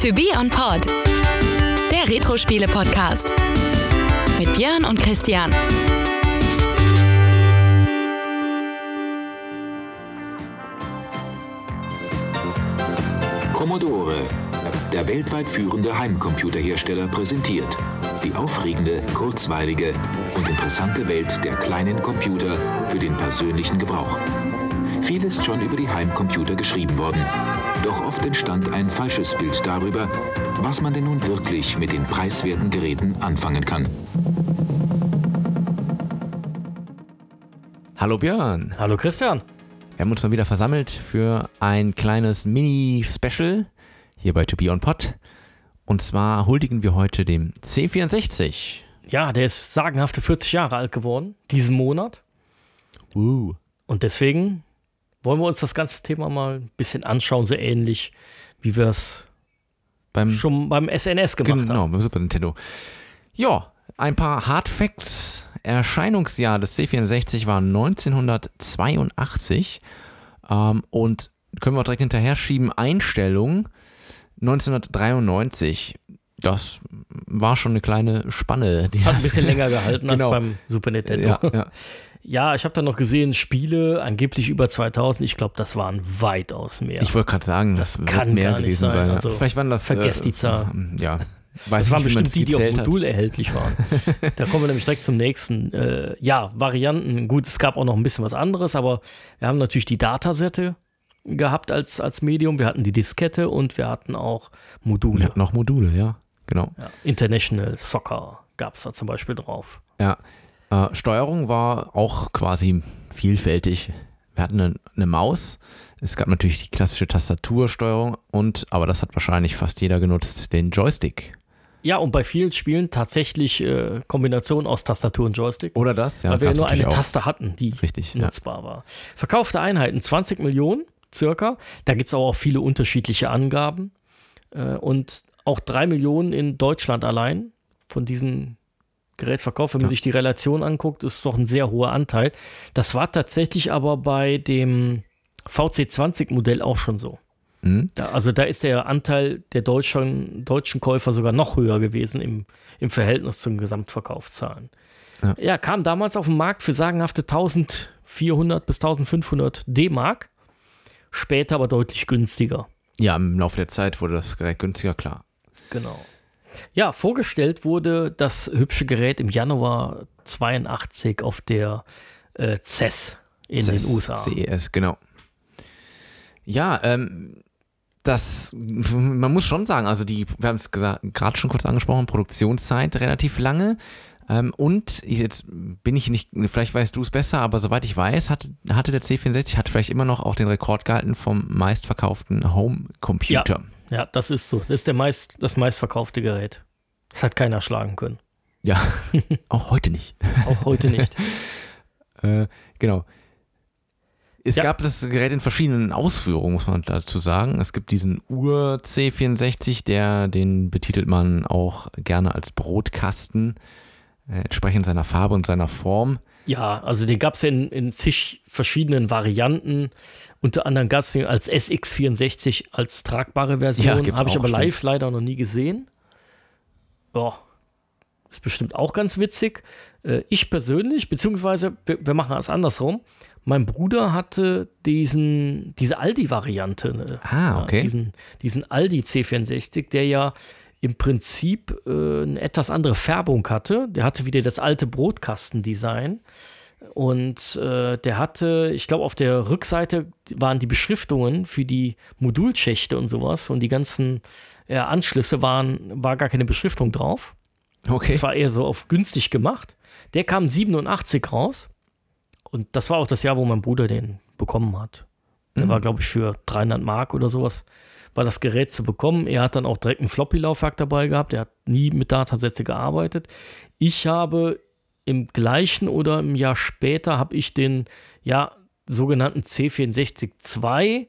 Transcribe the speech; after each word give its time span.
To 0.00 0.14
Be 0.14 0.28
On 0.34 0.48
Pod, 0.48 0.86
der 1.92 2.08
Retro-Spiele-Podcast. 2.08 3.30
Mit 4.38 4.56
Björn 4.56 4.86
und 4.86 4.98
Christian. 4.98 5.54
Commodore, 13.52 14.14
der 14.90 15.06
weltweit 15.06 15.50
führende 15.50 15.98
Heimcomputerhersteller, 15.98 17.06
präsentiert 17.08 17.76
die 18.24 18.34
aufregende, 18.34 19.02
kurzweilige 19.12 19.92
und 20.34 20.48
interessante 20.48 21.06
Welt 21.08 21.44
der 21.44 21.56
kleinen 21.56 22.00
Computer 22.02 22.56
für 22.88 22.98
den 22.98 23.14
persönlichen 23.18 23.78
Gebrauch. 23.78 24.16
Viel 25.02 25.24
ist 25.24 25.44
schon 25.44 25.60
über 25.60 25.76
die 25.76 25.88
Heimcomputer 25.88 26.54
geschrieben 26.54 26.96
worden, 26.96 27.22
doch 27.84 28.00
oft 28.02 28.24
entstand 28.26 28.72
ein 28.72 28.90
falsches 28.90 29.36
Bild 29.36 29.64
darüber, 29.64 30.08
was 30.58 30.80
man 30.80 30.92
denn 30.92 31.04
nun 31.04 31.26
wirklich 31.26 31.78
mit 31.78 31.92
den 31.92 32.04
preiswerten 32.04 32.70
Geräten 32.70 33.14
anfangen 33.20 33.64
kann. 33.64 33.88
Hallo 37.96 38.18
Björn. 38.18 38.74
Hallo 38.78 38.96
Christian. 38.96 39.42
Wir 39.96 40.04
haben 40.04 40.10
uns 40.10 40.22
mal 40.22 40.32
wieder 40.32 40.44
versammelt 40.44 40.90
für 40.90 41.48
ein 41.58 41.94
kleines 41.94 42.46
Mini-Special 42.46 43.66
hier 44.16 44.34
bei 44.34 44.44
To 44.44 44.56
Be 44.56 44.70
On 44.70 44.80
Pod. 44.80 45.14
Und 45.84 46.02
zwar 46.02 46.46
huldigen 46.46 46.82
wir 46.82 46.94
heute 46.94 47.24
dem 47.24 47.52
C64. 47.62 48.80
Ja, 49.08 49.32
der 49.32 49.46
ist 49.46 49.74
sagenhafte 49.74 50.20
40 50.20 50.52
Jahre 50.52 50.76
alt 50.76 50.92
geworden, 50.92 51.34
diesen 51.50 51.76
Monat. 51.76 52.22
Uh. 53.14 53.54
Und 53.86 54.02
deswegen 54.02 54.62
wollen 55.22 55.40
wir 55.40 55.46
uns 55.46 55.60
das 55.60 55.74
ganze 55.74 56.02
Thema 56.02 56.28
mal 56.28 56.56
ein 56.56 56.70
bisschen 56.76 57.04
anschauen, 57.04 57.46
so 57.46 57.54
ähnlich 57.54 58.12
wie 58.60 58.76
wir 58.76 58.88
es 58.88 59.26
Beim, 60.12 60.30
schon 60.30 60.68
beim 60.68 60.88
SNS 60.88 61.36
gemacht 61.36 61.66
genau, 61.66 61.82
haben. 61.82 61.92
beim 61.92 62.00
Super 62.00 62.18
Nintendo. 62.18 62.56
Ja, 63.34 63.70
ein 63.96 64.16
paar 64.16 64.44
Hard 64.46 64.68
Facts. 64.68 65.46
Erscheinungsjahr 65.62 66.58
des 66.58 66.76
C64 66.78 67.44
war 67.46 67.58
1982. 67.58 69.80
Ähm, 70.48 70.82
und 70.90 71.30
können 71.60 71.76
wir 71.76 71.80
auch 71.80 71.84
direkt 71.84 72.00
hinterher 72.00 72.34
schieben, 72.34 72.72
Einstellung 72.72 73.68
1993. 74.40 75.96
Das 76.40 76.80
war 77.26 77.56
schon 77.56 77.72
eine 77.72 77.80
kleine 77.80 78.24
Spanne. 78.30 78.88
Die 78.88 79.00
Hat 79.00 79.08
ein 79.08 79.14
das- 79.14 79.22
bisschen 79.24 79.46
länger 79.46 79.68
gehalten 79.68 80.08
Genau. 80.08 80.30
als 80.30 80.40
beim 80.40 80.58
Super 80.68 80.90
Nintendo. 80.90 81.28
ja, 81.28 81.40
Ja, 81.52 81.66
ja. 82.22 82.54
ich 82.54 82.64
habe 82.64 82.74
da 82.74 82.82
noch 82.82 82.96
gesehen, 82.96 83.34
Spiele, 83.34 84.02
angeblich 84.02 84.48
über 84.48 84.68
2000. 84.68 85.24
Ich 85.24 85.36
glaube, 85.36 85.54
das 85.56 85.76
waren 85.76 86.00
weitaus 86.20 86.80
mehr. 86.80 87.00
Ich 87.02 87.14
wollte 87.14 87.30
gerade 87.30 87.44
sagen, 87.44 87.76
das, 87.76 87.98
wird 87.98 88.08
kann 88.08 88.34
mehr 88.34 88.54
gewesen 88.54 88.90
sein. 88.90 88.92
sein. 88.92 89.10
Also, 89.10 89.30
Vielleicht 89.30 89.56
waren 89.56 89.70
das. 89.70 89.86
vergesst 89.86 90.24
die 90.24 90.32
Zahl. 90.32 90.70
Ja. 90.98 91.18
Weiß 91.66 91.86
das 91.86 91.90
waren 91.90 91.98
nicht, 91.98 92.04
bestimmt 92.04 92.26
es 92.28 92.32
die, 92.32 92.44
die 92.44 92.54
auf 92.54 92.60
gezählt 92.60 92.78
hat. 92.78 92.86
Modul 92.86 93.02
erhältlich 93.02 93.52
waren. 93.54 93.74
da 94.36 94.44
kommen 94.46 94.62
wir 94.62 94.68
nämlich 94.68 94.84
direkt 94.84 95.02
zum 95.02 95.16
nächsten. 95.16 95.72
Äh, 95.74 96.14
ja, 96.20 96.50
Varianten. 96.54 97.26
Gut, 97.26 97.46
es 97.48 97.58
gab 97.58 97.76
auch 97.76 97.84
noch 97.84 97.96
ein 97.96 98.04
bisschen 98.04 98.24
was 98.24 98.34
anderes, 98.34 98.76
aber 98.76 99.00
wir 99.40 99.48
haben 99.48 99.58
natürlich 99.58 99.84
die 99.84 99.98
Datasette 99.98 100.76
gehabt 101.24 101.72
als, 101.72 102.00
als 102.00 102.22
Medium. 102.22 102.60
Wir 102.60 102.66
hatten 102.66 102.84
die 102.84 102.92
Diskette 102.92 103.48
und 103.48 103.76
wir 103.78 103.88
hatten 103.88 104.14
auch 104.14 104.52
Module. 104.84 105.24
Ja, 105.24 105.30
noch 105.34 105.52
Module, 105.52 105.90
ja. 105.90 106.18
Genau. 106.50 106.72
Ja, 106.76 106.90
International 107.04 107.78
Soccer 107.78 108.40
gab 108.56 108.74
es 108.74 108.82
da 108.82 108.92
zum 108.92 109.08
Beispiel 109.08 109.34
drauf. 109.34 109.80
Ja. 109.98 110.18
Äh, 110.70 110.94
Steuerung 110.94 111.48
war 111.48 111.96
auch 111.96 112.32
quasi 112.32 112.82
vielfältig. 113.14 113.92
Wir 114.34 114.44
hatten 114.44 114.60
eine, 114.60 114.74
eine 114.94 115.06
Maus. 115.06 115.58
Es 116.00 116.16
gab 116.16 116.28
natürlich 116.28 116.62
die 116.62 116.68
klassische 116.68 117.06
Tastatursteuerung 117.06 118.16
und, 118.30 118.66
aber 118.70 118.86
das 118.86 119.02
hat 119.02 119.14
wahrscheinlich 119.14 119.56
fast 119.56 119.80
jeder 119.80 120.00
genutzt, 120.00 120.52
den 120.52 120.70
Joystick. 120.70 121.34
Ja, 121.82 121.96
und 121.96 122.10
bei 122.10 122.24
vielen 122.24 122.52
Spielen 122.52 122.90
tatsächlich 122.90 123.62
äh, 123.62 124.00
Kombination 124.06 124.66
aus 124.66 124.84
Tastatur 124.84 125.26
und 125.26 125.32
Joystick. 125.32 125.76
Oder 125.76 125.94
das? 125.94 126.22
Ja, 126.22 126.32
weil 126.32 126.40
wir 126.40 126.48
ja 126.50 126.54
nur 126.54 126.68
eine 126.68 126.86
auch. 126.86 126.92
Taste 126.92 127.24
hatten, 127.24 127.54
die 127.56 127.70
Richtig, 127.70 128.14
ja. 128.14 128.22
nutzbar 128.22 128.64
war. 128.64 128.84
Verkaufte 129.16 129.60
Einheiten 129.60 130.00
20 130.00 130.40
Millionen 130.40 130.84
circa. 131.14 131.56
Da 131.84 131.94
gibt 131.94 132.08
es 132.08 132.14
aber 132.14 132.24
auch 132.24 132.34
viele 132.34 132.60
unterschiedliche 132.60 133.30
Angaben. 133.30 133.92
Äh, 134.54 134.76
und 134.76 135.22
auch 135.50 135.60
3 135.60 135.86
Millionen 135.86 136.32
in 136.32 136.56
Deutschland 136.58 137.04
allein 137.04 137.52
von 137.88 138.04
diesem 138.04 138.56
Gerät 139.16 139.40
verkauft. 139.40 139.74
Wenn 139.74 139.82
man 139.82 139.88
Ja. 139.88 139.92
sich 139.92 140.00
die 140.00 140.10
Relation 140.10 140.62
anguckt, 140.62 141.02
ist 141.02 141.24
doch 141.26 141.36
ein 141.36 141.46
sehr 141.46 141.70
hoher 141.70 141.92
Anteil. 141.92 142.32
Das 142.74 142.94
war 142.94 143.10
tatsächlich 143.12 143.70
aber 143.72 143.96
bei 143.98 144.38
dem 144.38 145.02
VC20-Modell 145.46 146.62
auch 146.62 146.76
schon 146.76 146.98
so. 146.98 147.18
Mhm. 147.62 147.90
Da, 147.94 148.06
also 148.10 148.32
da 148.32 148.44
ist 148.44 148.62
der 148.62 148.86
Anteil 148.86 149.42
der 149.52 149.62
deutschen, 149.62 150.44
deutschen 150.44 150.80
Käufer 150.80 151.12
sogar 151.12 151.32
noch 151.32 151.56
höher 151.56 151.78
gewesen 151.80 152.20
im, 152.20 152.46
im 152.78 152.88
Verhältnis 152.90 153.38
zu 153.40 153.50
den 153.50 153.58
Gesamtverkaufszahlen. 153.58 154.70
Ja. 155.22 155.34
Ja. 155.38 155.58
kam 155.58 155.82
damals 155.84 156.16
auf 156.16 156.26
den 156.26 156.36
Markt 156.38 156.62
für 156.62 156.72
sagenhafte 156.72 157.22
1400 157.22 158.64
bis 158.64 158.76
1500 158.78 159.62
D-Mark, 159.66 160.30
später 161.10 161.56
aber 161.56 161.68
deutlich 161.68 162.06
günstiger. 162.06 162.68
Ja, 162.98 163.16
im 163.16 163.38
Laufe 163.38 163.56
der 163.56 163.68
Zeit 163.68 164.00
wurde 164.00 164.14
das 164.14 164.38
Gerät 164.38 164.58
günstiger, 164.58 164.94
klar. 164.94 165.24
Genau. 165.70 165.98
Ja, 166.74 166.92
vorgestellt 166.92 167.64
wurde 167.64 168.10
das 168.10 168.50
hübsche 168.52 168.86
Gerät 168.86 169.20
im 169.20 169.28
Januar 169.28 170.06
82 170.24 171.22
auf 171.22 171.40
der 171.40 171.84
äh, 172.34 172.58
CES 172.62 173.18
in 173.48 173.60
CES, 173.60 173.84
den 173.84 173.94
USA. 173.94 174.16
CES, 174.16 174.72
genau. 174.72 174.98
Ja, 176.44 176.80
ähm, 176.82 177.42
das, 178.02 178.54
man 178.58 179.32
muss 179.32 179.44
schon 179.44 179.66
sagen, 179.66 179.86
also 179.86 180.04
die, 180.04 180.26
wir 180.38 180.48
haben 180.48 180.56
es 180.56 180.70
gerade 180.70 181.36
schon 181.36 181.50
kurz 181.50 181.66
angesprochen, 181.66 182.06
Produktionszeit 182.06 182.96
relativ 183.00 183.38
lange. 183.38 183.76
Ähm, 184.28 184.54
und 184.56 185.02
jetzt 185.04 185.44
bin 185.48 185.96
ich 185.96 186.08
nicht, 186.08 186.30
vielleicht 186.46 186.72
weißt 186.72 186.94
du 186.94 187.02
es 187.02 187.10
besser, 187.10 187.40
aber 187.40 187.58
soweit 187.58 187.84
ich 187.84 187.96
weiß, 187.96 188.30
hat, 188.30 188.48
hatte 188.70 188.92
der 188.92 189.02
C64 189.02 189.56
hat 189.56 189.68
vielleicht 189.68 189.90
immer 189.90 190.04
noch 190.04 190.20
auch 190.20 190.36
den 190.36 190.46
Rekord 190.46 190.84
gehalten 190.84 191.16
vom 191.16 191.46
meistverkauften 191.48 192.54
Home-Computer. 192.54 193.60
Ja, 193.60 193.79
das 194.12 194.30
ist 194.30 194.48
so. 194.48 194.58
Das 194.60 194.70
ist 194.70 194.86
der 194.86 194.94
meist, 194.94 195.36
das 195.40 195.56
meistverkaufte 195.56 196.22
Gerät. 196.22 196.64
Das 197.10 197.22
hat 197.22 197.36
keiner 197.36 197.60
schlagen 197.60 197.96
können. 197.96 198.18
Ja, 198.62 198.80
auch 199.48 199.70
heute 199.70 199.90
nicht. 199.90 200.16
Auch 200.46 200.64
heute 200.64 200.88
nicht. 200.90 201.14
Äh, 202.22 202.48
genau. 202.78 203.06
Es 204.44 204.56
Ja. 204.56 204.62
gab 204.62 204.76
das 204.82 205.00
Gerät 205.08 205.32
in 205.32 205.40
verschiedenen 205.40 205.90
Ausführungen, 205.90 206.52
muss 206.52 206.66
man 206.66 206.82
dazu 206.82 207.18
sagen. 207.18 207.58
Es 207.62 207.72
gibt 207.72 207.90
diesen 207.90 208.20
Ur-C64, 208.28 209.84
der, 209.86 210.28
den 210.28 210.70
betitelt 210.70 211.06
man 211.08 211.46
auch 211.46 211.88
gerne 211.96 212.34
als 212.34 212.52
Brotkasten, 212.52 213.54
äh, 214.28 214.40
entsprechend 214.42 214.84
seiner 214.84 215.04
Farbe 215.04 215.34
und 215.34 215.46
seiner 215.46 215.66
Form. 215.66 216.18
Ja, 216.50 216.80
also 216.82 217.06
den 217.06 217.20
gab 217.20 217.34
es 217.34 217.44
in, 217.44 217.68
in 217.70 217.92
zig 217.92 218.42
verschiedenen 218.48 219.08
Varianten. 219.08 219.90
Unter 220.40 220.66
anderem 220.66 220.88
gab 220.88 221.00
es 221.00 221.12
den 221.12 221.24
als 221.24 221.48
SX64 221.48 222.64
als 222.72 223.04
tragbare 223.04 223.52
Ja, 223.52 223.58
Version. 223.58 224.02
gibt's 224.02 224.18
Habe 224.18 224.30
ich 224.30 224.36
aber 224.36 224.48
stimmt. 224.48 224.64
live 224.64 224.82
leider 224.82 225.10
noch 225.12 225.20
nie 225.20 225.36
gesehen. 225.36 225.88
Ja, 227.14 227.38
ist 228.30 228.42
bestimmt 228.42 228.74
auch 228.74 228.92
ganz 228.92 229.16
witzig. 229.18 229.62
Äh, 230.02 230.22
ich 230.28 230.50
persönlich, 230.50 231.08
beziehungsweise 231.08 231.76
wir, 231.86 232.04
wir 232.04 232.14
machen 232.14 232.36
es 232.36 232.50
andersrum. 232.50 233.00
Mein 233.44 233.64
Bruder 233.64 234.12
hatte 234.12 234.68
diesen, 234.86 235.74
diese 235.76 235.98
Aldi-Variante. 235.98 236.92
ne? 236.94 237.20
Ah, 237.22 237.62
okay. 237.62 237.76
Ja, 237.78 237.82
diesen, 237.84 238.12
diesen 238.42 238.68
Aldi 238.70 239.00
C64, 239.02 239.88
der 239.90 240.04
ja 240.06 240.34
im 240.80 240.94
Prinzip 240.96 241.76
äh, 241.86 242.22
eine 242.22 242.40
etwas 242.40 242.70
andere 242.70 242.94
Färbung 242.94 243.46
hatte. 243.48 243.86
Der 243.90 244.04
hatte 244.04 244.24
wieder 244.26 244.40
das 244.42 244.58
alte 244.58 244.86
Brotkastendesign. 244.86 246.20
Und 246.94 247.56
äh, 247.56 247.98
der 247.98 248.16
hatte, 248.18 248.70
ich 248.74 248.86
glaube, 248.86 249.04
auf 249.04 249.14
der 249.14 249.50
Rückseite 249.50 250.06
waren 250.34 250.58
die 250.58 250.66
Beschriftungen 250.66 251.44
für 251.44 251.64
die 251.66 251.96
Modulschächte 252.18 252.96
und 252.96 253.08
sowas. 253.08 253.50
Und 253.50 253.60
die 253.60 253.68
ganzen 253.68 254.22
äh, 254.66 254.78
Anschlüsse 254.78 255.42
waren, 255.42 256.02
war 256.02 256.16
gar 256.16 256.30
keine 256.30 256.46
Beschriftung 256.46 256.90
drauf. 256.90 257.34
Okay. 257.88 258.12
Das 258.12 258.22
war 258.22 258.34
eher 258.34 258.48
so 258.48 258.64
auf 258.64 258.88
günstig 258.88 259.30
gemacht. 259.30 259.76
Der 260.14 260.24
kam 260.24 260.48
87 260.48 261.30
raus. 261.32 261.68
Und 262.50 262.68
das 262.72 262.88
war 262.90 262.96
auch 262.98 263.06
das 263.06 263.22
Jahr, 263.22 263.36
wo 263.36 263.44
mein 263.44 263.60
Bruder 263.62 263.86
den 263.86 264.18
bekommen 264.38 264.78
hat. 264.78 265.06
Der 265.56 265.66
Mhm. 265.66 265.68
war, 265.68 265.80
glaube 265.80 266.00
ich, 266.00 266.06
für 266.06 266.36
300 266.46 266.80
Mark 266.82 267.12
oder 267.12 267.28
sowas, 267.28 267.64
war 268.14 268.24
das 268.24 268.40
Gerät 268.40 268.72
zu 268.72 268.82
bekommen. 268.82 269.26
Er 269.26 269.42
hat 269.42 269.56
dann 269.56 269.66
auch 269.66 269.76
direkt 269.76 270.00
ein 270.00 270.08
Floppy-Laufwerk 270.08 270.76
dabei 270.76 271.08
gehabt. 271.08 271.32
Er 271.32 271.40
hat 271.40 271.50
nie 271.66 271.90
mit 271.90 272.12
Datasätze 272.12 272.64
gearbeitet. 272.64 273.28
Ich 273.78 274.06
habe 274.06 274.60
im 275.04 275.28
gleichen 275.28 275.88
oder 275.88 276.20
im 276.20 276.34
Jahr 276.34 276.56
später 276.56 277.18
habe 277.18 277.34
ich 277.34 277.54
den, 277.54 277.86
ja, 278.22 278.52
sogenannten 278.86 279.40
C64-2 279.40 281.06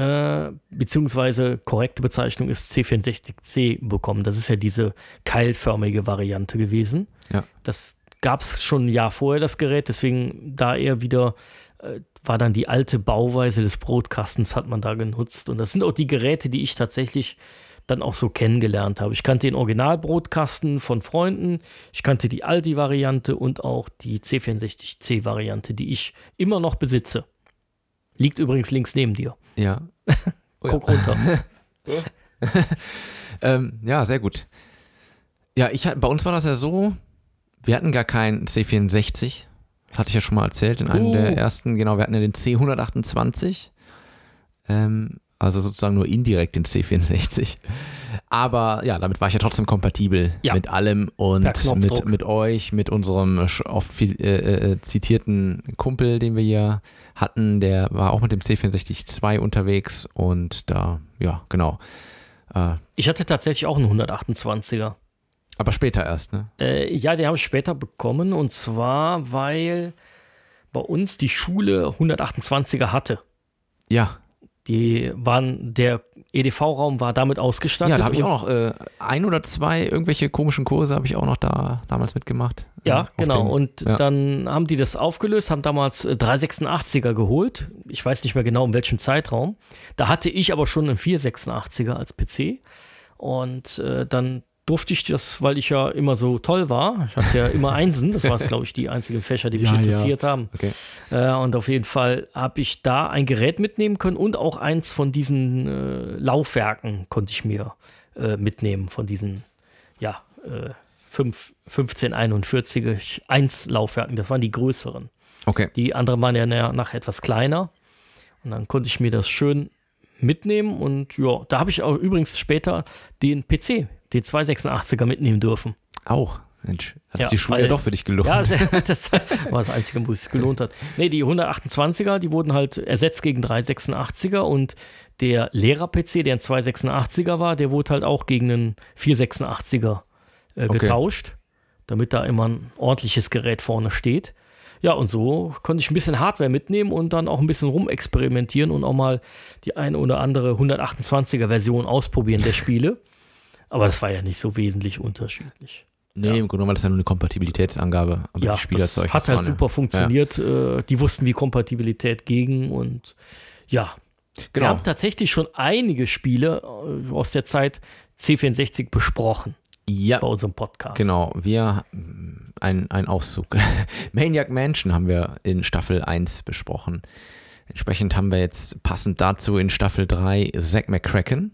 äh, 0.00 0.52
beziehungsweise 0.70 1.58
korrekte 1.58 2.00
Bezeichnung 2.00 2.48
ist 2.48 2.72
C64C 2.72 3.86
bekommen. 3.86 4.24
Das 4.24 4.38
ist 4.38 4.48
ja 4.48 4.56
diese 4.56 4.94
keilförmige 5.24 6.06
Variante 6.06 6.56
gewesen. 6.56 7.06
Ja. 7.30 7.44
Das 7.64 7.98
gab 8.22 8.40
es 8.40 8.62
schon 8.62 8.86
ein 8.86 8.88
Jahr 8.88 9.10
vorher, 9.10 9.40
das 9.40 9.58
Gerät, 9.58 9.88
deswegen 9.88 10.56
da 10.56 10.74
eher 10.74 11.02
wieder 11.02 11.34
war 12.24 12.38
dann 12.38 12.52
die 12.52 12.68
alte 12.68 12.98
Bauweise 12.98 13.62
des 13.62 13.76
Brotkastens, 13.76 14.56
hat 14.56 14.66
man 14.66 14.80
da 14.80 14.94
genutzt. 14.94 15.48
Und 15.48 15.58
das 15.58 15.72
sind 15.72 15.82
auch 15.82 15.92
die 15.92 16.06
Geräte, 16.06 16.50
die 16.50 16.62
ich 16.62 16.74
tatsächlich 16.74 17.36
dann 17.86 18.02
auch 18.02 18.14
so 18.14 18.28
kennengelernt 18.28 19.00
habe. 19.00 19.12
Ich 19.12 19.22
kannte 19.22 19.46
den 19.46 19.54
Originalbrotkasten 19.54 20.80
von 20.80 21.02
Freunden, 21.02 21.60
ich 21.92 22.02
kannte 22.02 22.28
die 22.28 22.44
Aldi-Variante 22.44 23.36
und 23.36 23.64
auch 23.64 23.88
die 23.88 24.20
C64C-Variante, 24.20 25.74
die 25.74 25.90
ich 25.90 26.14
immer 26.36 26.60
noch 26.60 26.76
besitze. 26.76 27.24
Liegt 28.16 28.38
übrigens 28.38 28.70
links 28.70 28.94
neben 28.94 29.14
dir. 29.14 29.36
Ja. 29.56 29.82
Oh 30.62 30.68
ja. 30.68 30.74
Guck 30.74 30.88
runter. 30.88 31.44
Ähm, 33.42 33.80
ja, 33.84 34.04
sehr 34.04 34.18
gut. 34.18 34.46
Ja, 35.56 35.70
ich, 35.70 35.88
bei 35.96 36.08
uns 36.08 36.24
war 36.24 36.32
das 36.32 36.44
ja 36.44 36.54
so, 36.54 36.94
wir 37.62 37.76
hatten 37.76 37.92
gar 37.92 38.04
keinen 38.04 38.46
C64. 38.46 39.44
Das 39.90 39.98
hatte 39.98 40.08
ich 40.08 40.14
ja 40.14 40.20
schon 40.20 40.36
mal 40.36 40.44
erzählt 40.44 40.80
in 40.80 40.88
einem 40.88 41.06
Oh. 41.06 41.12
der 41.12 41.36
ersten. 41.36 41.76
Genau, 41.76 41.96
wir 41.96 42.02
hatten 42.04 42.14
ja 42.14 42.20
den 42.20 42.32
C128. 42.32 43.68
Ähm, 44.68 45.18
also 45.38 45.60
sozusagen 45.62 45.94
nur 45.94 46.06
indirekt 46.06 46.54
den 46.54 46.64
C64. 46.64 47.56
Aber 48.28 48.82
ja, 48.84 48.98
damit 48.98 49.20
war 49.20 49.28
ich 49.28 49.34
ja 49.34 49.40
trotzdem 49.40 49.66
kompatibel 49.66 50.32
Ja. 50.42 50.54
mit 50.54 50.68
allem 50.68 51.10
und 51.16 51.42
mit, 51.76 52.04
mit 52.06 52.22
euch, 52.22 52.72
mit 52.72 52.90
unserem 52.90 53.46
oft 53.64 53.92
viel, 53.92 54.20
äh, 54.20 54.72
äh, 54.72 54.80
zitierten 54.82 55.62
Kumpel, 55.76 56.18
den 56.18 56.36
wir 56.36 56.42
hier 56.42 56.82
hatten. 57.14 57.60
Der 57.60 57.88
war 57.90 58.12
auch 58.12 58.20
mit 58.20 58.32
dem 58.32 58.40
C64-2 58.40 59.38
unterwegs 59.38 60.06
und 60.12 60.68
da, 60.70 61.00
ja, 61.18 61.42
genau. 61.48 61.78
Äh, 62.54 62.74
Ich 62.96 63.08
hatte 63.08 63.24
tatsächlich 63.24 63.66
auch 63.66 63.78
einen 63.78 63.86
128er. 63.90 64.94
Aber 65.60 65.72
später 65.72 66.04
erst, 66.04 66.32
ne? 66.32 66.48
Äh, 66.58 66.92
ja, 66.94 67.14
den 67.16 67.26
habe 67.26 67.36
ich 67.36 67.44
später 67.44 67.74
bekommen 67.74 68.32
und 68.32 68.52
zwar, 68.52 69.30
weil 69.32 69.92
bei 70.72 70.80
uns 70.80 71.18
die 71.18 71.28
Schule 71.28 71.88
128er 71.98 72.92
hatte. 72.92 73.20
Ja, 73.88 74.18
Die 74.68 75.10
waren, 75.14 75.74
der 75.74 76.02
EDV-Raum 76.32 77.00
war 77.00 77.12
damit 77.12 77.38
ausgestattet. 77.40 77.90
ja, 77.90 77.98
da 77.98 78.04
habe 78.04 78.14
ich 78.14 78.22
auch 78.22 78.42
noch 78.42 78.48
äh, 78.48 78.72
ein 79.00 79.24
oder 79.24 79.42
zwei 79.42 79.84
irgendwelche 79.84 80.28
komischen 80.30 80.64
Kurse 80.64 80.94
habe 80.94 81.06
ich 81.06 81.16
auch 81.16 81.24
noch 81.26 81.36
da 81.38 81.82
damals 81.88 82.14
mitgemacht. 82.14 82.66
Äh, 82.84 82.88
Ja, 82.90 83.00
auf 83.02 83.08
genau. 83.16 83.38
dem- 83.38 83.50
und 83.50 83.80
ja. 83.80 83.96
dann 83.96 84.48
haben 84.48 84.66
die 84.68 84.76
das 84.76 84.94
aufgelöst, 84.94 85.50
haben 85.50 85.62
damals 85.62 86.04
äh, 86.04 86.12
386er 86.12 87.14
geholt. 87.14 87.68
Ich 87.88 88.04
weiß 88.04 88.22
nicht 88.22 88.34
mehr 88.36 88.44
genau, 88.44 88.64
in 88.64 88.72
welchem 88.74 88.98
Zeitraum. 89.00 89.56
Da 89.96 90.06
hatte 90.08 90.30
ich 90.30 90.52
aber 90.52 90.66
schon 90.68 90.88
einen 90.88 90.98
486er 90.98 91.92
als 91.94 92.16
PC. 92.16 92.60
Und 93.16 93.78
äh, 93.80 94.06
dann 94.06 94.44
durfte 94.70 94.92
ich 94.92 95.02
das, 95.04 95.42
weil 95.42 95.58
ich 95.58 95.68
ja 95.70 95.88
immer 95.88 96.14
so 96.16 96.38
toll 96.38 96.68
war. 96.68 97.08
Ich 97.10 97.16
hatte 97.16 97.38
ja 97.38 97.46
immer 97.48 97.72
Einsen. 97.72 98.12
Das 98.12 98.22
waren, 98.28 98.46
glaube 98.46 98.64
ich, 98.64 98.72
die 98.72 98.88
einzigen 98.88 99.20
Fächer, 99.20 99.50
die 99.50 99.58
mich 99.58 99.66
Ja, 99.68 99.74
ja. 99.74 99.80
interessiert 99.80 100.22
haben. 100.22 100.48
Okay. 100.54 100.70
Äh, 101.10 101.32
und 101.34 101.56
auf 101.56 101.68
jeden 101.68 101.84
Fall 101.84 102.28
habe 102.34 102.60
ich 102.60 102.82
da 102.82 103.08
ein 103.08 103.26
Gerät 103.26 103.58
mitnehmen 103.58 103.98
können 103.98 104.16
und 104.16 104.36
auch 104.36 104.56
eins 104.56 104.92
von 104.92 105.10
diesen 105.12 105.66
äh, 105.66 106.16
Laufwerken 106.18 107.06
konnte 107.08 107.32
ich 107.32 107.44
mir 107.44 107.74
äh, 108.16 108.36
mitnehmen, 108.36 108.88
von 108.88 109.06
diesen, 109.06 109.42
ja, 109.98 110.22
äh, 110.44 110.70
5, 111.10 111.52
1541 111.66 113.22
1 113.28 113.66
Laufwerken. 113.70 114.14
Das 114.16 114.30
waren 114.30 114.40
die 114.40 114.50
größeren. 114.50 115.10
Okay. 115.46 115.68
Die 115.74 115.94
anderen 115.94 116.20
waren 116.22 116.36
ja 116.36 116.46
na- 116.46 116.72
nachher 116.72 116.98
etwas 116.98 117.22
kleiner. 117.22 117.70
Und 118.44 118.52
dann 118.52 118.68
konnte 118.68 118.86
ich 118.86 119.00
mir 119.00 119.10
das 119.10 119.28
schön 119.28 119.70
mitnehmen. 120.20 120.78
Und 120.80 121.18
ja, 121.18 121.44
da 121.48 121.58
habe 121.58 121.70
ich 121.70 121.82
auch 121.82 121.96
übrigens 121.96 122.38
später 122.38 122.84
den 123.22 123.42
PC, 123.46 123.88
den 124.12 124.22
286er 124.22 125.06
mitnehmen 125.06 125.40
dürfen. 125.40 125.74
Auch. 126.04 126.40
Mensch, 126.62 126.94
hat 127.08 127.20
Ja, 127.22 127.28
sich 127.28 127.30
die 127.30 127.38
Schule 127.38 127.56
weil- 127.56 127.62
ja 127.64 127.68
doch 127.68 127.80
für 127.80 127.90
dich 127.90 128.04
gelohnt. 128.04 128.28
Ja, 128.28 128.38
das, 128.42 128.50
das 128.86 129.12
war 129.12 129.20
das 129.60 129.70
Einzige, 129.70 130.06
wo 130.06 130.12
es 130.12 130.24
sich 130.24 130.30
gelohnt 130.30 130.60
hat. 130.60 130.72
Nee, 130.98 131.08
die 131.08 131.24
128er, 131.24 132.18
die 132.18 132.30
wurden 132.32 132.52
halt 132.52 132.76
ersetzt 132.76 133.22
gegen 133.22 133.42
386er 133.42 134.40
und 134.40 134.74
der 135.20 135.48
Lehrer-PC, 135.52 136.22
der 136.22 136.34
ein 136.34 136.38
286er 136.40 137.38
war, 137.38 137.56
der 137.56 137.70
wurde 137.70 137.94
halt 137.94 138.04
auch 138.04 138.26
gegen 138.26 138.50
einen 138.52 138.76
486er 138.98 140.02
äh, 140.56 140.64
Okay. 140.66 140.78
getauscht, 140.78 141.36
damit 141.86 142.12
da 142.12 142.24
immer 142.24 142.48
ein 142.48 142.72
ordentliches 142.76 143.30
Gerät 143.30 143.62
vorne 143.62 143.90
steht. 143.90 144.34
Ja, 144.82 144.92
und 144.92 145.10
so 145.10 145.54
konnte 145.62 145.82
ich 145.82 145.90
ein 145.90 145.94
bisschen 145.94 146.18
Hardware 146.20 146.48
mitnehmen 146.50 146.92
und 146.92 147.12
dann 147.12 147.28
auch 147.28 147.40
ein 147.40 147.46
bisschen 147.46 147.68
rumexperimentieren 147.68 148.70
und 148.70 148.82
auch 148.84 148.92
mal 148.94 149.20
die 149.64 149.76
eine 149.76 149.98
oder 149.98 150.20
andere 150.20 150.52
128er 150.52 151.48
Version 151.48 151.86
ausprobieren 151.86 152.42
der 152.42 152.52
Spiele. 152.52 152.98
Aber 153.70 153.86
das 153.86 154.02
war 154.02 154.10
ja 154.10 154.20
nicht 154.22 154.38
so 154.38 154.56
wesentlich 154.56 155.00
unterschiedlich. 155.00 155.86
nee, 156.14 156.28
im 156.28 156.48
Grunde 156.48 156.48
genommen 156.48 156.68
war 156.68 156.74
das 156.74 156.82
ja 156.82 156.88
nur 156.88 156.96
eine 156.96 157.04
Kompatibilitätsangabe. 157.04 158.24
Aber 158.32 158.44
ja, 158.44 158.54
die 158.54 158.60
Spielerzeug 158.60 159.10
das 159.12 159.28
hat 159.28 159.36
halt 159.36 159.46
super 159.46 159.68
funktioniert. 159.68 160.38
Äh, 160.38 160.82
die 160.88 161.00
wussten, 161.00 161.24
wie 161.26 161.32
Kompatibilität 161.32 162.26
ging 162.26 162.70
und 162.70 163.14
ja. 163.68 163.94
Wir 164.36 164.44
Genau. 164.52 164.66
haben 164.68 164.82
tatsächlich 164.82 165.30
schon 165.30 165.48
einige 165.54 166.06
Spiele 166.06 166.62
äh, 166.62 167.12
aus 167.12 167.32
der 167.32 167.44
Zeit 167.44 167.80
C64 168.18 168.88
besprochen 168.90 169.54
Ja, 169.88 170.18
bei 170.20 170.26
unserem 170.26 170.52
Podcast. 170.52 170.96
genau. 170.96 171.32
Wir, 171.34 171.84
mm, 171.92 172.52
ein, 172.60 172.90
ein 172.90 173.06
Auszug. 173.08 173.46
Maniac 174.12 174.48
Mansion 174.50 174.92
haben 174.92 175.08
wir 175.08 175.36
in 175.42 175.62
Staffel 175.64 176.02
1 176.02 176.42
besprochen. 176.44 177.02
Entsprechend 177.68 178.16
haben 178.16 178.30
wir 178.30 178.38
jetzt 178.40 178.82
passend 178.82 179.20
dazu 179.20 179.56
in 179.58 179.70
Staffel 179.70 180.06
3 180.06 180.50
Zack 180.58 180.88
McCracken. 180.88 181.52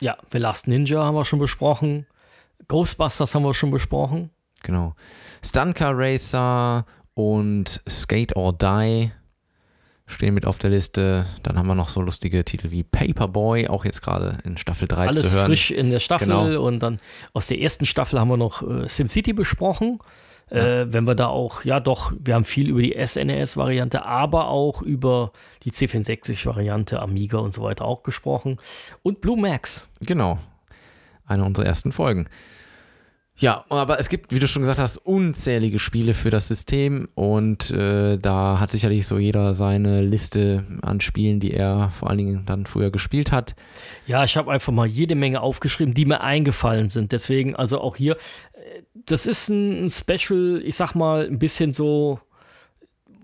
Ja, 0.00 0.16
The 0.32 0.38
Last 0.38 0.66
Ninja 0.68 1.02
haben 1.04 1.14
wir 1.14 1.24
schon 1.24 1.38
besprochen. 1.38 2.06
Ghostbusters 2.68 3.34
haben 3.34 3.42
wir 3.44 3.54
schon 3.54 3.70
besprochen. 3.70 4.30
Genau. 4.62 4.94
Stuntcar 5.44 5.92
Racer 5.94 6.84
und 7.14 7.82
Skate 7.88 8.34
or 8.36 8.52
Die 8.52 9.10
stehen 10.06 10.34
mit 10.34 10.46
auf 10.46 10.58
der 10.58 10.70
Liste. 10.70 11.26
Dann 11.42 11.56
haben 11.58 11.66
wir 11.66 11.74
noch 11.74 11.88
so 11.88 12.00
lustige 12.00 12.44
Titel 12.44 12.70
wie 12.70 12.82
Paperboy, 12.82 13.68
auch 13.68 13.84
jetzt 13.84 14.02
gerade 14.02 14.38
in 14.44 14.56
Staffel 14.56 14.88
3 14.88 15.08
Alles 15.08 15.22
zu 15.22 15.30
hören. 15.30 15.46
frisch 15.46 15.70
in 15.70 15.90
der 15.90 16.00
Staffel 16.00 16.28
Genau. 16.28 16.62
und 16.64 16.80
dann 16.80 16.98
aus 17.32 17.46
der 17.46 17.60
ersten 17.60 17.86
Staffel 17.86 18.18
haben 18.20 18.28
wir 18.28 18.36
noch 18.36 18.62
äh, 18.62 18.88
SimCity 18.88 19.32
besprochen. 19.32 19.98
Äh, 20.50 20.86
wenn 20.92 21.04
wir 21.04 21.14
da 21.14 21.28
auch, 21.28 21.64
ja 21.64 21.80
doch, 21.80 22.12
wir 22.18 22.34
haben 22.34 22.44
viel 22.44 22.68
über 22.68 22.82
die 22.82 22.94
SNES-Variante, 22.94 24.04
aber 24.04 24.48
auch 24.48 24.82
über 24.82 25.32
die 25.62 25.70
C64-Variante, 25.70 27.00
Amiga 27.00 27.38
und 27.38 27.54
so 27.54 27.62
weiter 27.62 27.84
auch 27.84 28.02
gesprochen. 28.02 28.58
Und 29.02 29.20
Blue 29.20 29.40
Max. 29.40 29.88
Genau. 30.00 30.38
Eine 31.26 31.44
unserer 31.44 31.66
ersten 31.66 31.92
Folgen. 31.92 32.28
Ja, 33.36 33.64
aber 33.68 33.98
es 33.98 34.08
gibt, 34.08 34.32
wie 34.32 34.38
du 34.38 34.46
schon 34.46 34.62
gesagt 34.62 34.78
hast, 34.78 34.96
unzählige 34.96 35.80
Spiele 35.80 36.14
für 36.14 36.30
das 36.30 36.46
System 36.46 37.08
und 37.16 37.72
äh, 37.72 38.16
da 38.16 38.60
hat 38.60 38.70
sicherlich 38.70 39.08
so 39.08 39.18
jeder 39.18 39.54
seine 39.54 40.02
Liste 40.02 40.62
an 40.82 41.00
Spielen, 41.00 41.40
die 41.40 41.52
er 41.52 41.90
vor 41.90 42.08
allen 42.10 42.18
Dingen 42.18 42.42
dann 42.46 42.64
früher 42.64 42.92
gespielt 42.92 43.32
hat. 43.32 43.56
Ja, 44.06 44.22
ich 44.22 44.36
habe 44.36 44.52
einfach 44.52 44.72
mal 44.72 44.86
jede 44.86 45.16
Menge 45.16 45.40
aufgeschrieben, 45.40 45.94
die 45.94 46.04
mir 46.04 46.20
eingefallen 46.20 46.90
sind. 46.90 47.10
Deswegen, 47.10 47.56
also 47.56 47.80
auch 47.80 47.96
hier, 47.96 48.16
das 49.06 49.26
ist 49.26 49.48
ein, 49.48 49.86
ein 49.86 49.90
Special, 49.90 50.62
ich 50.64 50.76
sag 50.76 50.94
mal, 50.94 51.26
ein 51.26 51.38
bisschen 51.38 51.72
so, 51.72 52.20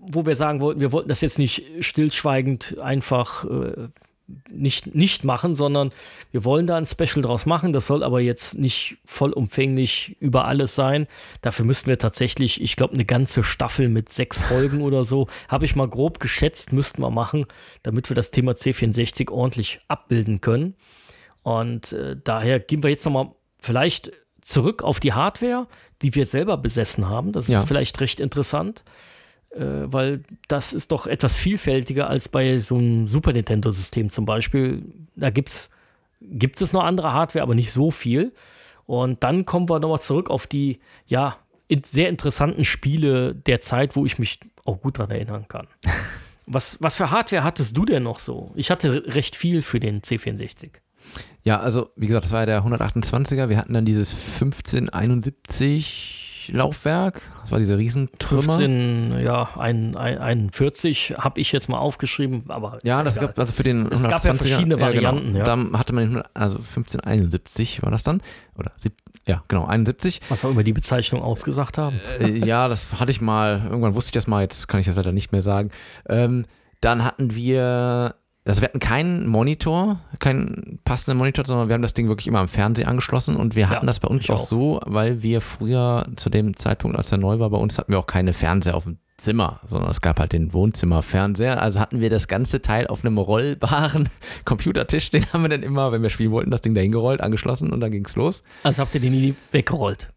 wo 0.01 0.25
wir 0.25 0.35
sagen 0.35 0.61
wollten, 0.61 0.79
wir 0.79 0.91
wollten 0.91 1.09
das 1.09 1.21
jetzt 1.21 1.39
nicht 1.39 1.63
stillschweigend 1.79 2.79
einfach 2.79 3.45
äh, 3.45 3.87
nicht, 4.49 4.95
nicht 4.95 5.23
machen, 5.23 5.55
sondern 5.55 5.91
wir 6.31 6.45
wollen 6.45 6.67
da 6.67 6.77
ein 6.77 6.85
Special 6.85 7.21
draus 7.21 7.45
machen. 7.45 7.73
Das 7.73 7.87
soll 7.87 8.03
aber 8.03 8.21
jetzt 8.21 8.57
nicht 8.57 8.97
vollumfänglich 9.05 10.17
über 10.19 10.45
alles 10.45 10.75
sein. 10.75 11.07
Dafür 11.41 11.65
müssten 11.65 11.87
wir 11.89 11.99
tatsächlich, 11.99 12.61
ich 12.61 12.75
glaube, 12.75 12.93
eine 12.93 13.05
ganze 13.05 13.43
Staffel 13.43 13.89
mit 13.89 14.11
sechs 14.11 14.39
Folgen 14.39 14.81
oder 14.81 15.03
so, 15.03 15.27
habe 15.47 15.65
ich 15.65 15.75
mal 15.75 15.87
grob 15.87 16.19
geschätzt, 16.19 16.73
müssten 16.73 17.01
wir 17.01 17.11
machen, 17.11 17.45
damit 17.83 18.09
wir 18.09 18.15
das 18.15 18.31
Thema 18.31 18.53
C64 18.53 19.31
ordentlich 19.31 19.81
abbilden 19.87 20.41
können. 20.41 20.75
Und 21.43 21.93
äh, 21.93 22.15
daher 22.23 22.59
gehen 22.59 22.83
wir 22.83 22.89
jetzt 22.89 23.05
nochmal 23.05 23.31
vielleicht 23.59 24.11
zurück 24.41 24.83
auf 24.83 24.99
die 24.99 25.13
Hardware, 25.13 25.67
die 26.01 26.13
wir 26.15 26.25
selber 26.25 26.57
besessen 26.57 27.07
haben. 27.09 27.31
Das 27.31 27.45
ist 27.45 27.51
Ja. 27.51 27.65
vielleicht 27.65 27.99
recht 28.01 28.19
interessant, 28.19 28.83
äh, 29.51 29.59
weil 29.59 30.23
das 30.47 30.73
ist 30.73 30.91
doch 30.91 31.07
etwas 31.07 31.35
vielfältiger 31.35 32.09
als 32.09 32.27
bei 32.29 32.57
so 32.59 32.77
einem 32.77 33.07
Super 33.07 33.33
Nintendo-System 33.33 34.09
zum 34.09 34.25
Beispiel. 34.25 34.83
Da 35.15 35.29
gibt's, 35.29 35.69
gibt 36.21 36.61
es 36.61 36.73
noch 36.73 36.83
andere 36.83 37.13
Hardware, 37.13 37.43
aber 37.43 37.55
nicht 37.55 37.71
so 37.71 37.91
viel. 37.91 38.33
Und 38.85 39.23
dann 39.23 39.45
kommen 39.45 39.69
wir 39.69 39.79
nochmal 39.79 40.01
zurück 40.01 40.29
auf 40.29 40.47
die, 40.47 40.79
ja, 41.07 41.37
sehr 41.85 42.09
interessanten 42.09 42.65
Spiele 42.65 43.33
der 43.33 43.61
Zeit, 43.61 43.95
wo 43.95 44.05
ich 44.05 44.19
mich 44.19 44.39
auch 44.65 44.81
gut 44.81 44.97
dran 44.97 45.09
erinnern 45.11 45.47
kann. 45.47 45.67
Was, 46.47 46.81
was 46.81 46.97
für 46.97 47.11
Hardware 47.11 47.43
hattest 47.45 47.77
du 47.77 47.85
denn 47.85 48.03
noch 48.03 48.19
so? 48.19 48.51
Ich 48.55 48.71
hatte 48.71 49.05
recht 49.15 49.37
viel 49.37 49.61
für 49.61 49.79
den 49.79 50.01
C64. 50.01 50.71
Ja, 51.43 51.59
also 51.59 51.89
wie 51.95 52.07
gesagt, 52.07 52.25
das 52.25 52.31
war 52.31 52.41
ja 52.41 52.45
der 52.45 52.63
128er. 52.63 53.49
Wir 53.49 53.57
hatten 53.57 53.73
dann 53.73 53.85
dieses 53.85 54.13
1571 55.21 56.49
Laufwerk. 56.51 57.21
Das 57.41 57.51
war 57.51 57.59
dieser 57.59 57.77
Riesentrümmer. 57.77 58.57
15, 58.57 59.21
ja, 59.23 59.49
ein, 59.57 59.95
ein, 59.95 60.17
41 60.17 61.15
habe 61.17 61.39
ich 61.39 61.51
jetzt 61.51 61.69
mal 61.69 61.77
aufgeschrieben, 61.77 62.43
aber 62.49 62.79
Ja, 62.83 63.03
das 63.03 63.17
egal. 63.17 63.29
gab 63.29 63.39
also 63.39 63.53
für 63.53 63.63
den 63.63 63.91
Es 63.91 64.01
gab 64.03 64.23
ja 64.23 64.31
120er 64.31 64.37
verschiedene 64.37 64.79
Varianten, 64.79 65.35
ja. 65.35 65.43
Da 65.43 65.57
hatte 65.73 65.93
man 65.93 66.03
den, 66.03 66.09
100 66.17 66.29
also 66.33 66.57
1571 66.57 67.83
war 67.83 67.91
das 67.91 68.03
dann 68.03 68.21
oder 68.57 68.71
sieb, 68.75 68.93
ja, 69.27 69.43
genau, 69.47 69.65
71. 69.65 70.19
was 70.29 70.43
wir 70.43 70.49
über 70.49 70.63
die 70.63 70.73
Bezeichnung 70.73 71.21
ausgesagt 71.21 71.77
haben. 71.77 71.99
Äh, 72.19 72.37
ja, 72.45 72.67
das 72.67 72.91
hatte 72.99 73.11
ich 73.11 73.21
mal, 73.21 73.61
irgendwann 73.69 73.95
wusste 73.95 74.09
ich 74.09 74.13
das 74.13 74.27
mal, 74.27 74.41
jetzt 74.41 74.67
kann 74.67 74.79
ich 74.79 74.87
das 74.87 74.95
leider 74.95 75.11
nicht 75.11 75.31
mehr 75.31 75.43
sagen. 75.43 75.69
Ähm, 76.09 76.45
dann 76.81 77.03
hatten 77.05 77.35
wir, 77.35 78.15
also 78.51 78.61
wir 78.61 78.67
hatten 78.67 78.79
keinen 78.79 79.27
Monitor, 79.27 79.99
keinen 80.19 80.79
passenden 80.83 81.17
Monitor, 81.17 81.45
sondern 81.45 81.67
wir 81.69 81.73
haben 81.73 81.81
das 81.81 81.93
Ding 81.93 82.07
wirklich 82.07 82.27
immer 82.27 82.39
am 82.39 82.47
Fernseher 82.47 82.87
angeschlossen 82.87 83.35
und 83.35 83.55
wir 83.55 83.69
hatten 83.69 83.85
Ja, 83.85 83.87
das 83.87 83.99
bei 83.99 84.07
uns 84.07 84.29
auch 84.29 84.35
auch. 84.35 84.45
so, 84.45 84.79
weil 84.85 85.23
wir 85.23 85.41
früher 85.41 86.05
zu 86.17 86.29
dem 86.29 86.55
Zeitpunkt, 86.55 86.97
als 86.97 87.11
er 87.11 87.17
neu 87.17 87.39
war, 87.39 87.49
bei 87.49 87.57
uns 87.57 87.77
hatten 87.77 87.91
wir 87.91 87.99
auch 87.99 88.07
keine 88.07 88.33
Fernseher 88.33 88.75
auf 88.75 88.83
dem 88.83 88.97
Zimmer, 89.17 89.59
sondern 89.65 89.89
es 89.91 90.01
gab 90.01 90.19
halt 90.19 90.33
den 90.33 90.51
Wohnzimmerfernseher. 90.51 91.61
Also 91.61 91.79
hatten 91.79 91.99
wir 92.01 92.09
das 92.09 92.27
ganze 92.27 92.61
Teil 92.61 92.87
auf 92.87 93.05
einem 93.05 93.17
rollbaren 93.19 94.09
Computertisch, 94.45 95.11
den 95.11 95.25
haben 95.31 95.43
wir 95.43 95.49
dann 95.49 95.63
immer, 95.63 95.91
wenn 95.91 96.01
wir 96.01 96.09
spielen 96.09 96.31
wollten, 96.31 96.51
das 96.51 96.61
Ding 96.61 96.73
dahin 96.73 96.91
gerollt, 96.91 97.21
angeschlossen 97.21 97.71
und 97.71 97.79
dann 97.81 97.91
ging's 97.91 98.15
los. 98.15 98.43
Also 98.63 98.81
habt 98.81 98.95
ihr 98.95 99.01
den 99.01 99.11
nie 99.13 99.35
weggerollt. 99.51 100.09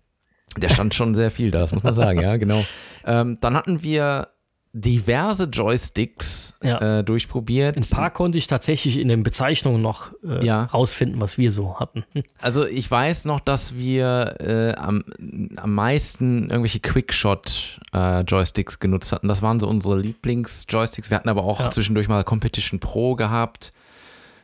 Der 0.57 0.69
stand 0.69 0.95
schon 0.95 1.14
sehr 1.14 1.31
viel 1.31 1.50
da, 1.50 1.59
das 1.61 1.75
muss 1.75 1.83
man 1.83 1.95
sagen, 1.95 2.21
ja, 2.23 2.37
genau. 2.37 2.64
Ähm, 3.05 3.38
dann 3.41 3.55
hatten 3.55 3.83
wir 3.83 4.29
diverse 4.76 5.45
Joysticks 5.45 6.52
Ja. 6.62 6.99
äh, 6.99 7.04
durchprobiert. 7.04 7.76
Ein 7.76 7.85
paar 7.88 8.11
konnte 8.11 8.38
ich 8.38 8.49
tatsächlich 8.49 8.99
in 8.99 9.07
den 9.09 9.23
Bezeichnungen 9.23 9.81
noch 9.81 10.12
äh, 10.26 10.45
Ja. 10.45 10.64
rausfinden, 10.64 11.21
was 11.21 11.38
wir 11.38 11.50
so 11.52 11.78
hatten. 11.78 12.04
Also 12.40 12.66
ich 12.66 12.90
weiß 12.90 13.25
noch, 13.26 13.40
dass 13.40 13.76
wir 13.76 14.35
äh, 14.40 14.75
am, 14.75 15.04
am 15.57 15.75
meisten 15.75 16.50
irgendwelche 16.50 16.81
Quickshot-Joysticks 16.81 18.78
genutzt 18.81 19.12
hatten. 19.12 19.28
Das 19.28 19.43
waren 19.43 19.61
so 19.61 19.69
unsere 19.69 19.99
Lieblings-Joysticks. 20.00 21.11
Wir 21.11 21.16
hatten 21.16 21.28
aber 21.28 21.45
auch 21.45 21.61
Ja. 21.61 21.71
zwischendurch 21.71 22.09
mal 22.09 22.25
Competition 22.25 22.81
Pro 22.81 23.14
gehabt 23.14 23.73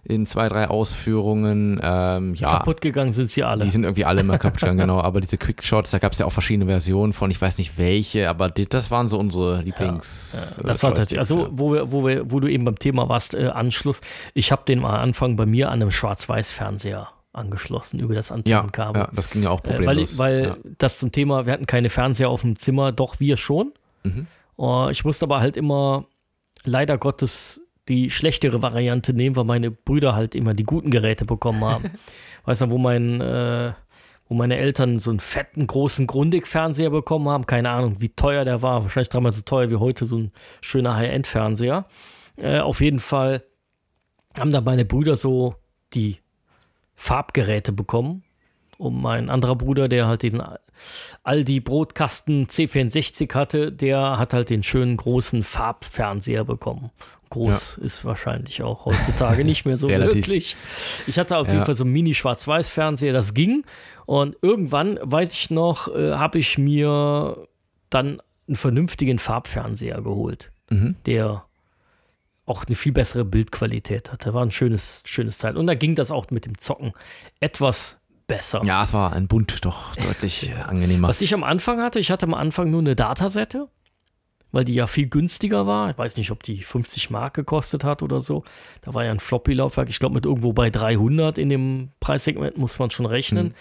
in 0.02 0.26
zwei, 0.26 0.49
drei 0.49 0.69
Ausführungen. 0.69 1.80
Ähm, 1.83 2.35
ja, 2.35 2.59
Kaputt 2.59 2.80
gegangen 2.80 3.12
sind 3.12 3.30
sie 3.30 3.42
alle. 3.42 3.62
die 3.62 3.71
sind 3.71 3.85
irgendwie 3.85 4.04
alle 4.04 4.23
mal 4.23 4.38
kaputt 4.38 4.61
gegangen, 4.61 4.78
genau. 4.80 5.00
Aber 5.00 5.21
diese 5.21 5.38
Quickshots, 5.38 5.90
da 5.90 5.99
gab 5.99 6.12
es 6.12 6.19
ja 6.19 6.26
auch 6.26 6.33
verschiedene 6.33 6.66
Versionen 6.66 7.12
von, 7.12 7.30
ich 7.30 7.40
weiß 7.40 7.59
nicht 7.59 7.78
welche, 7.78 8.28
aber 8.28 8.49
das 8.49 8.90
waren 8.90 9.09
so 9.09 9.19
unsere 9.19 9.62
Lieblings. 9.62 10.33
Ja, 10.33 10.62
äh, 10.62 10.66
das 10.69 10.83
war 10.83 10.90
Joysticks, 10.90 10.95
tatsächlich, 10.95 11.19
also 11.19 11.38
ja. 11.40 11.49
wo, 11.52 11.73
wir, 11.73 11.92
wo, 11.92 12.07
wir, 12.07 12.30
wo 12.30 12.40
du 12.40 12.49
eben 12.49 12.64
beim 12.64 12.78
Thema 12.78 13.09
warst, 13.09 13.35
äh, 13.35 13.47
Anschluss. 13.47 14.00
Ich 14.35 14.52
habe 14.52 14.62
den 14.66 14.80
am 14.80 14.87
Anfang 14.87 15.37
bei 15.37 15.47
mir 15.47 15.69
an 15.69 15.75
einem 15.75 15.90
Schwarz-Weiß-Fernseher 15.90 17.09
angeschlossen 17.33 18.00
über 18.00 18.14
das 18.14 18.30
ja, 18.30 18.35
Antennenkabel. 18.37 19.02
ja, 19.02 19.09
das 19.14 19.30
ging 19.30 19.42
ja 19.42 19.50
auch 19.50 19.61
Äh, 19.61 19.69
weil 19.69 19.76
problemlos. 19.76 20.19
weil 20.19 20.45
ja. 20.45 20.57
das 20.78 20.99
zum 20.99 21.12
Thema, 21.12 21.47
wir 21.47 21.52
hatten 21.52 21.66
keine 21.66 21.88
Fernseher 21.88 22.28
auf 22.28 22.40
dem 22.40 22.57
Zimmer, 22.57 22.92
doch 22.92 23.21
wir 23.21 23.37
schon. 23.37 23.73
Mhm. 24.02 24.26
Oh, 24.57 24.88
ich 24.90 25.04
musste 25.04 25.26
aber 25.26 25.40
halt 25.40 25.57
immer 25.57 26.04
leider 26.64 26.99
Gottes 26.99 27.60
die 27.90 28.09
schlechtere 28.09 28.62
Variante 28.62 29.12
nehmen, 29.12 29.37
weil 29.37 29.44
meine 29.44 29.70
Brüder 29.70 30.14
halt 30.14 30.35
immer 30.35 30.54
die 30.54 30.64
guten 30.64 30.90
Geräte 30.90 31.26
bekommen 31.26 31.64
haben. 31.64 31.90
weißt 32.44 32.62
du, 32.62 32.70
wo 32.70 32.78
mein 32.78 33.20
äh, 33.20 33.73
wo 34.30 34.37
meine 34.37 34.56
Eltern 34.56 35.00
so 35.00 35.11
einen 35.11 35.18
fetten, 35.18 35.66
großen 35.66 36.06
Grundig-Fernseher 36.06 36.90
bekommen 36.90 37.28
haben. 37.28 37.47
Keine 37.47 37.68
Ahnung, 37.70 38.00
wie 38.00 38.11
teuer 38.11 38.44
der 38.44 38.62
war. 38.62 38.85
Wahrscheinlich 38.85 39.09
damals 39.09 39.37
so 39.37 39.42
teuer 39.42 39.70
wie 39.70 39.76
heute 39.76 40.04
so 40.04 40.18
ein 40.18 40.32
schöner 40.61 40.94
High-End-Fernseher. 40.94 41.87
Äh, 42.37 42.61
auf 42.61 42.80
jeden 42.80 43.00
Fall 43.00 43.42
haben 44.38 44.52
da 44.52 44.61
meine 44.61 44.85
Brüder 44.85 45.16
so 45.16 45.56
die 45.94 46.18
Farbgeräte 46.94 47.73
bekommen. 47.73 48.23
Und 48.78 49.02
mein 49.02 49.30
anderer 49.30 49.56
Bruder, 49.56 49.88
der 49.88 50.06
halt 50.06 50.23
diesen 50.23 50.42
Aldi 51.25 51.59
Brotkasten 51.59 52.47
C64 52.47 53.35
hatte, 53.35 53.73
der 53.73 54.16
hat 54.16 54.32
halt 54.32 54.49
den 54.49 54.62
schönen 54.62 54.97
großen 54.97 55.42
Farbfernseher 55.42 56.44
bekommen. 56.44 56.90
Groß 57.30 57.78
ist 57.78 58.04
wahrscheinlich 58.04 58.62
auch 58.62 58.84
heutzutage 58.87 59.44
nicht 59.44 59.64
mehr 59.64 59.76
so 59.76 59.88
wirklich. 59.88 60.56
Ich 61.06 61.18
hatte 61.18 61.37
auf 61.38 61.46
Ja. 61.46 61.54
jeden 61.54 61.64
Fall 61.64 61.75
so 61.75 61.84
einen 61.84 61.92
Mini-Schwarz-Weiß-Fernseher, 61.92 63.12
das 63.12 63.34
ging. 63.34 63.64
Und 64.06 64.37
irgendwann, 64.42 64.99
weiß 65.02 65.32
ich 65.32 65.50
noch, 65.50 65.94
äh, 65.94 66.12
habe 66.14 66.38
ich 66.38 66.58
mir 66.58 67.46
dann 67.88 68.20
einen 68.49 68.56
vernünftigen 68.56 69.18
Farbfernseher 69.18 70.02
geholt, 70.02 70.50
Mhm. 70.70 70.96
der 71.06 71.44
auch 72.46 72.64
eine 72.66 72.75
viel 72.75 72.90
bessere 72.92 73.25
Bildqualität 73.25 74.10
hatte. 74.10 74.34
War 74.34 74.42
ein 74.44 74.50
schönes, 74.50 75.02
schönes 75.06 75.38
Teil. 75.38 75.56
Und 75.56 75.68
da 75.68 75.75
ging 75.75 75.94
das 75.94 76.10
auch 76.10 76.30
mit 76.32 76.46
dem 76.46 76.58
Zocken 76.58 76.92
etwas 77.38 78.00
besser. 78.26 78.60
Ja, 78.64 78.82
es 78.82 78.92
war 78.92 79.12
ein 79.12 79.28
Bund 79.28 79.64
doch 79.64 79.94
deutlich 79.94 80.52
angenehmer. 80.66 81.06
Was 81.08 81.20
ich 81.20 81.32
am 81.32 81.44
Anfang 81.44 81.80
hatte, 81.80 82.00
ich 82.00 82.10
hatte 82.10 82.26
am 82.26 82.34
Anfang 82.34 82.70
nur 82.72 82.80
eine 82.80 82.96
Datasette, 82.96 83.68
weil 84.52 84.64
die 84.64 84.75
ja 84.75 84.87
viel 84.87 85.09
günstiger 85.09 85.66
war. 85.66 85.90
Ich 85.90 85.99
weiß 85.99 86.16
nicht, 86.16 86.30
ob 86.30 86.42
die 86.42 86.62
50 86.62 87.11
Mark 87.11 87.35
gekostet 87.35 87.85
hat 87.85 88.02
oder 88.02 88.21
so. 88.21 88.45
Da 88.83 88.95
war 88.95 89.04
ja 89.04 89.11
ein 89.11 89.21
Floppy-Laufwerk, 89.21 89.88
ich 89.88 89.99
glaube 89.99 90.14
mit 90.14 90.26
irgendwo 90.26 90.52
bei 90.52 90.71
300 90.71 91.38
in 91.38 91.49
dem 91.49 91.90
Preissegment 92.00 92.59
muss 92.59 92.78
man 92.78 92.90
schon 92.90 93.07
rechnen. 93.07 93.49
Hm. 93.49 93.54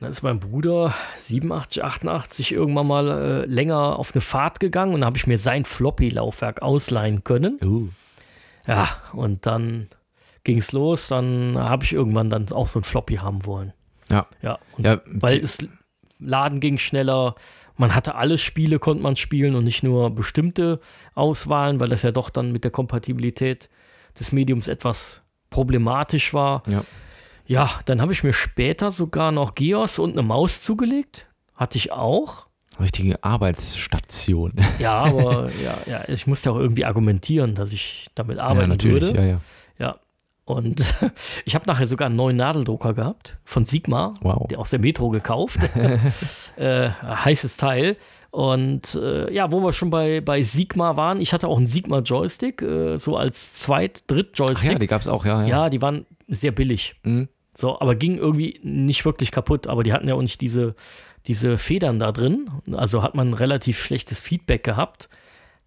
Dann 0.00 0.10
ist 0.10 0.22
mein 0.22 0.40
Bruder 0.40 0.94
87, 1.16 1.84
88 1.84 2.52
irgendwann 2.52 2.88
mal 2.88 3.08
äh, 3.08 3.46
länger 3.46 4.00
auf 4.00 4.12
eine 4.12 4.20
Fahrt 4.20 4.58
gegangen 4.58 4.94
und 4.94 5.04
habe 5.04 5.16
ich 5.16 5.28
mir 5.28 5.38
sein 5.38 5.64
Floppy-Laufwerk 5.64 6.60
ausleihen 6.60 7.22
können. 7.22 7.58
Uh. 7.62 7.88
Ja, 8.66 8.96
und 9.12 9.46
dann 9.46 9.88
ging 10.42 10.58
es 10.58 10.72
los. 10.72 11.06
Dann 11.06 11.56
habe 11.56 11.84
ich 11.84 11.92
irgendwann 11.92 12.30
dann 12.30 12.50
auch 12.50 12.66
so 12.66 12.80
ein 12.80 12.84
Floppy 12.84 13.16
haben 13.16 13.46
wollen. 13.46 13.72
Ja. 14.08 14.26
Ja, 14.42 14.58
und 14.76 14.84
Ja, 14.84 15.00
weil 15.06 15.38
es 15.38 15.58
Laden 16.18 16.58
ging 16.60 16.78
schneller. 16.78 17.36
Man 17.82 17.96
hatte 17.96 18.14
alle 18.14 18.38
Spiele, 18.38 18.78
konnte 18.78 19.02
man 19.02 19.16
spielen 19.16 19.56
und 19.56 19.64
nicht 19.64 19.82
nur 19.82 20.14
bestimmte 20.14 20.78
Auswahlen, 21.16 21.80
weil 21.80 21.88
das 21.88 22.02
ja 22.02 22.12
doch 22.12 22.30
dann 22.30 22.52
mit 22.52 22.62
der 22.62 22.70
Kompatibilität 22.70 23.68
des 24.20 24.30
Mediums 24.30 24.68
etwas 24.68 25.20
problematisch 25.50 26.32
war. 26.32 26.62
Ja. 26.68 26.84
Ja, 27.44 27.80
dann 27.86 28.00
habe 28.00 28.12
ich 28.12 28.22
mir 28.22 28.34
später 28.34 28.92
sogar 28.92 29.32
noch 29.32 29.56
Geos 29.56 29.98
und 29.98 30.12
eine 30.12 30.22
Maus 30.22 30.62
zugelegt. 30.62 31.26
Hatte 31.56 31.76
ich 31.76 31.90
auch. 31.90 32.46
Richtige 32.78 33.24
Arbeitsstation. 33.24 34.52
Ja, 34.78 35.02
aber 35.02 35.50
ja, 35.64 35.76
ja, 35.86 36.08
ich 36.08 36.28
musste 36.28 36.52
auch 36.52 36.58
irgendwie 36.58 36.84
argumentieren, 36.84 37.56
dass 37.56 37.72
ich 37.72 38.06
damit 38.14 38.38
arbeiten 38.38 38.60
ja, 38.60 38.66
natürlich. 38.68 39.02
würde. 39.02 39.18
Ja, 39.18 39.26
ja. 39.26 39.40
Ja. 39.80 39.96
Und 40.44 40.82
ich 41.44 41.54
habe 41.54 41.66
nachher 41.66 41.86
sogar 41.86 42.06
einen 42.06 42.16
neuen 42.16 42.36
Nadeldrucker 42.36 42.94
gehabt 42.94 43.38
von 43.44 43.64
Sigma, 43.64 44.14
Wow. 44.22 44.48
der 44.48 44.58
aus 44.58 44.70
der 44.70 44.78
Metro 44.80 45.10
gekauft. 45.10 45.60
äh, 46.56 46.88
heißes 46.88 47.56
Teil. 47.56 47.96
Und 48.30 48.94
äh, 48.94 49.32
ja, 49.32 49.52
wo 49.52 49.60
wir 49.60 49.72
schon 49.72 49.90
bei, 49.90 50.20
bei 50.20 50.42
Sigma 50.42 50.96
waren, 50.96 51.20
ich 51.20 51.32
hatte 51.32 51.48
auch 51.48 51.58
einen 51.58 51.66
Sigma 51.66 51.98
Joystick, 52.00 52.62
äh, 52.62 52.96
so 52.96 53.16
als 53.16 53.54
Zweit-, 53.54 54.02
Ach 54.06 54.10
ja, 54.10 54.16
Dritt-Joystick. 54.16 54.80
die 54.80 54.86
gab 54.86 55.02
es 55.02 55.08
auch, 55.08 55.24
ja. 55.26 55.42
ja. 55.42 55.48
ja, 55.48 55.70
die 55.70 55.82
waren 55.82 56.06
sehr 56.28 56.52
billig. 56.52 56.96
Mhm. 57.02 57.28
So, 57.56 57.78
aber 57.78 57.94
ging 57.94 58.16
irgendwie 58.16 58.58
nicht 58.62 59.04
wirklich 59.04 59.30
kaputt. 59.30 59.66
Aber 59.66 59.82
die 59.82 59.92
hatten 59.92 60.08
ja 60.08 60.14
auch 60.14 60.22
nicht 60.22 60.40
diese, 60.40 60.74
diese 61.26 61.58
Federn 61.58 61.98
da 61.98 62.10
drin. 62.10 62.48
Also 62.72 63.02
hat 63.02 63.14
man 63.14 63.34
relativ 63.34 63.82
schlechtes 63.82 64.18
Feedback 64.18 64.64
gehabt. 64.64 65.10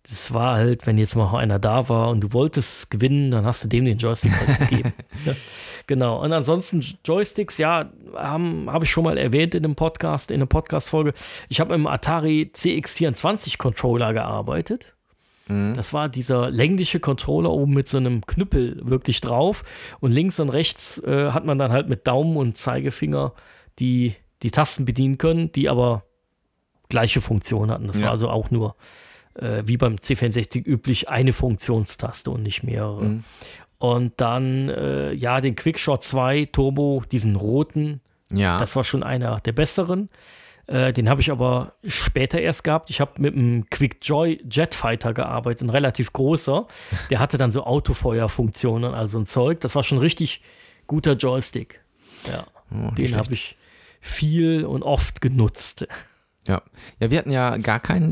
Das 0.07 0.33
war 0.33 0.55
halt, 0.55 0.85
wenn 0.85 0.97
jetzt 1.00 1.15
mal 1.15 1.35
einer 1.35 1.57
da 1.57 1.89
war 1.89 2.09
und 2.09 2.21
du 2.21 2.31
wolltest 2.31 2.91
gewinnen, 2.91 3.31
dann 3.31 3.45
hast 3.45 3.63
du 3.63 3.67
dem 3.67 3.85
den 3.85 3.97
Joystick 3.97 4.31
halt 4.33 4.59
gegeben. 4.69 4.93
ja. 5.25 5.33
Genau. 5.88 6.24
Und 6.24 6.31
ansonsten 6.31 6.83
Joysticks, 7.03 7.57
ja, 7.57 7.89
habe 8.15 8.65
hab 8.67 8.83
ich 8.83 8.89
schon 8.91 9.03
mal 9.03 9.17
erwähnt 9.17 9.55
in 9.55 9.63
einem 9.65 9.75
Podcast, 9.75 10.29
in 10.31 10.35
einer 10.35 10.45
Podcast-Folge. 10.45 11.13
Ich 11.50 11.59
habe 11.59 11.74
im 11.75 11.88
Atari 11.88 12.51
CX24 12.53 13.57
Controller 13.57 14.13
gearbeitet. 14.13 14.91
Das 15.47 15.93
war 15.93 16.09
dieser 16.09 16.50
längliche 16.50 17.00
Controller 17.00 17.51
oben 17.51 17.75
mit 17.75 17.88
so 17.88 17.97
einem 17.97 18.25
Knüppel 18.25 18.79
wirklich 18.83 19.21
drauf. 19.21 19.63
Und 20.00 20.12
links 20.12 20.39
und 20.39 20.50
rechts 20.50 20.97
äh, 21.03 21.29
hat 21.31 21.45
man 21.45 21.59
dann 21.59 21.71
halt 21.71 21.88
mit 21.88 22.07
Daumen 22.07 22.35
und 22.35 22.57
Zeigefinger 22.57 23.31
die, 23.77 24.15
die 24.41 24.50
Tasten 24.50 24.85
bedienen 24.85 25.19
können, 25.19 25.51
die 25.51 25.69
aber 25.69 26.01
gleiche 26.89 27.21
Funktion 27.21 27.69
hatten. 27.69 27.85
Das 27.85 28.00
Ja. 28.00 28.05
war 28.05 28.12
also 28.12 28.27
auch 28.29 28.50
nur, 28.50 28.75
äh, 29.36 29.63
wie 29.65 29.77
beim 29.77 29.96
C64 29.96 30.65
üblich, 30.65 31.10
eine 31.10 31.34
Funktionstaste 31.34 32.32
und 32.32 32.44
nicht 32.44 32.63
mehrere. 32.63 33.04
Mhm. 33.04 33.24
Und 33.77 34.13
dann, 34.18 34.70
äh, 34.70 35.12
ja, 35.13 35.42
den 35.42 35.56
Quickshot 35.56 36.04
2 36.04 36.46
Turbo, 36.51 37.04
diesen 37.12 37.36
roten, 37.36 38.01
Ja. 38.32 38.58
das 38.58 38.75
war 38.75 38.84
schon 38.84 39.04
einer 39.04 39.39
der 39.42 39.51
besseren. 39.51 40.10
Äh, 40.68 40.94
den 40.94 41.10
habe 41.10 41.22
ich 41.22 41.30
aber 41.32 41.74
später 41.86 42.39
erst 42.42 42.63
gehabt. 42.63 42.89
Ich 42.89 43.00
habe 43.00 43.22
mit 43.22 43.36
einem 43.36 43.70
Quickjoy 43.70 44.42
Jetfighter 44.50 45.13
gearbeitet, 45.13 45.62
ein 45.68 45.70
relativ 45.70 46.12
großer. 46.12 46.65
Der 47.12 47.20
hatte 47.20 47.38
dann 47.38 47.51
so 47.51 47.63
Autofeuerfunktionen, 47.65 48.96
also 48.96 49.20
ein 49.20 49.27
Zeug. 49.27 49.60
Das 49.60 49.75
war 49.75 49.84
schon 49.84 50.00
richtig 50.00 50.42
guter 50.88 51.13
Joystick. 51.13 51.82
Ja, 52.27 52.46
Oh, 52.72 52.89
den 52.96 53.15
habe 53.15 53.32
ich 53.36 53.58
viel 54.01 54.65
und 54.65 54.82
oft 54.82 55.22
genutzt. 55.22 55.88
Ja. 56.48 56.63
ja, 57.00 57.12
wir 57.12 57.20
hatten 57.20 57.30
ja 57.32 57.58
gar 57.58 57.80
keinen 57.80 58.12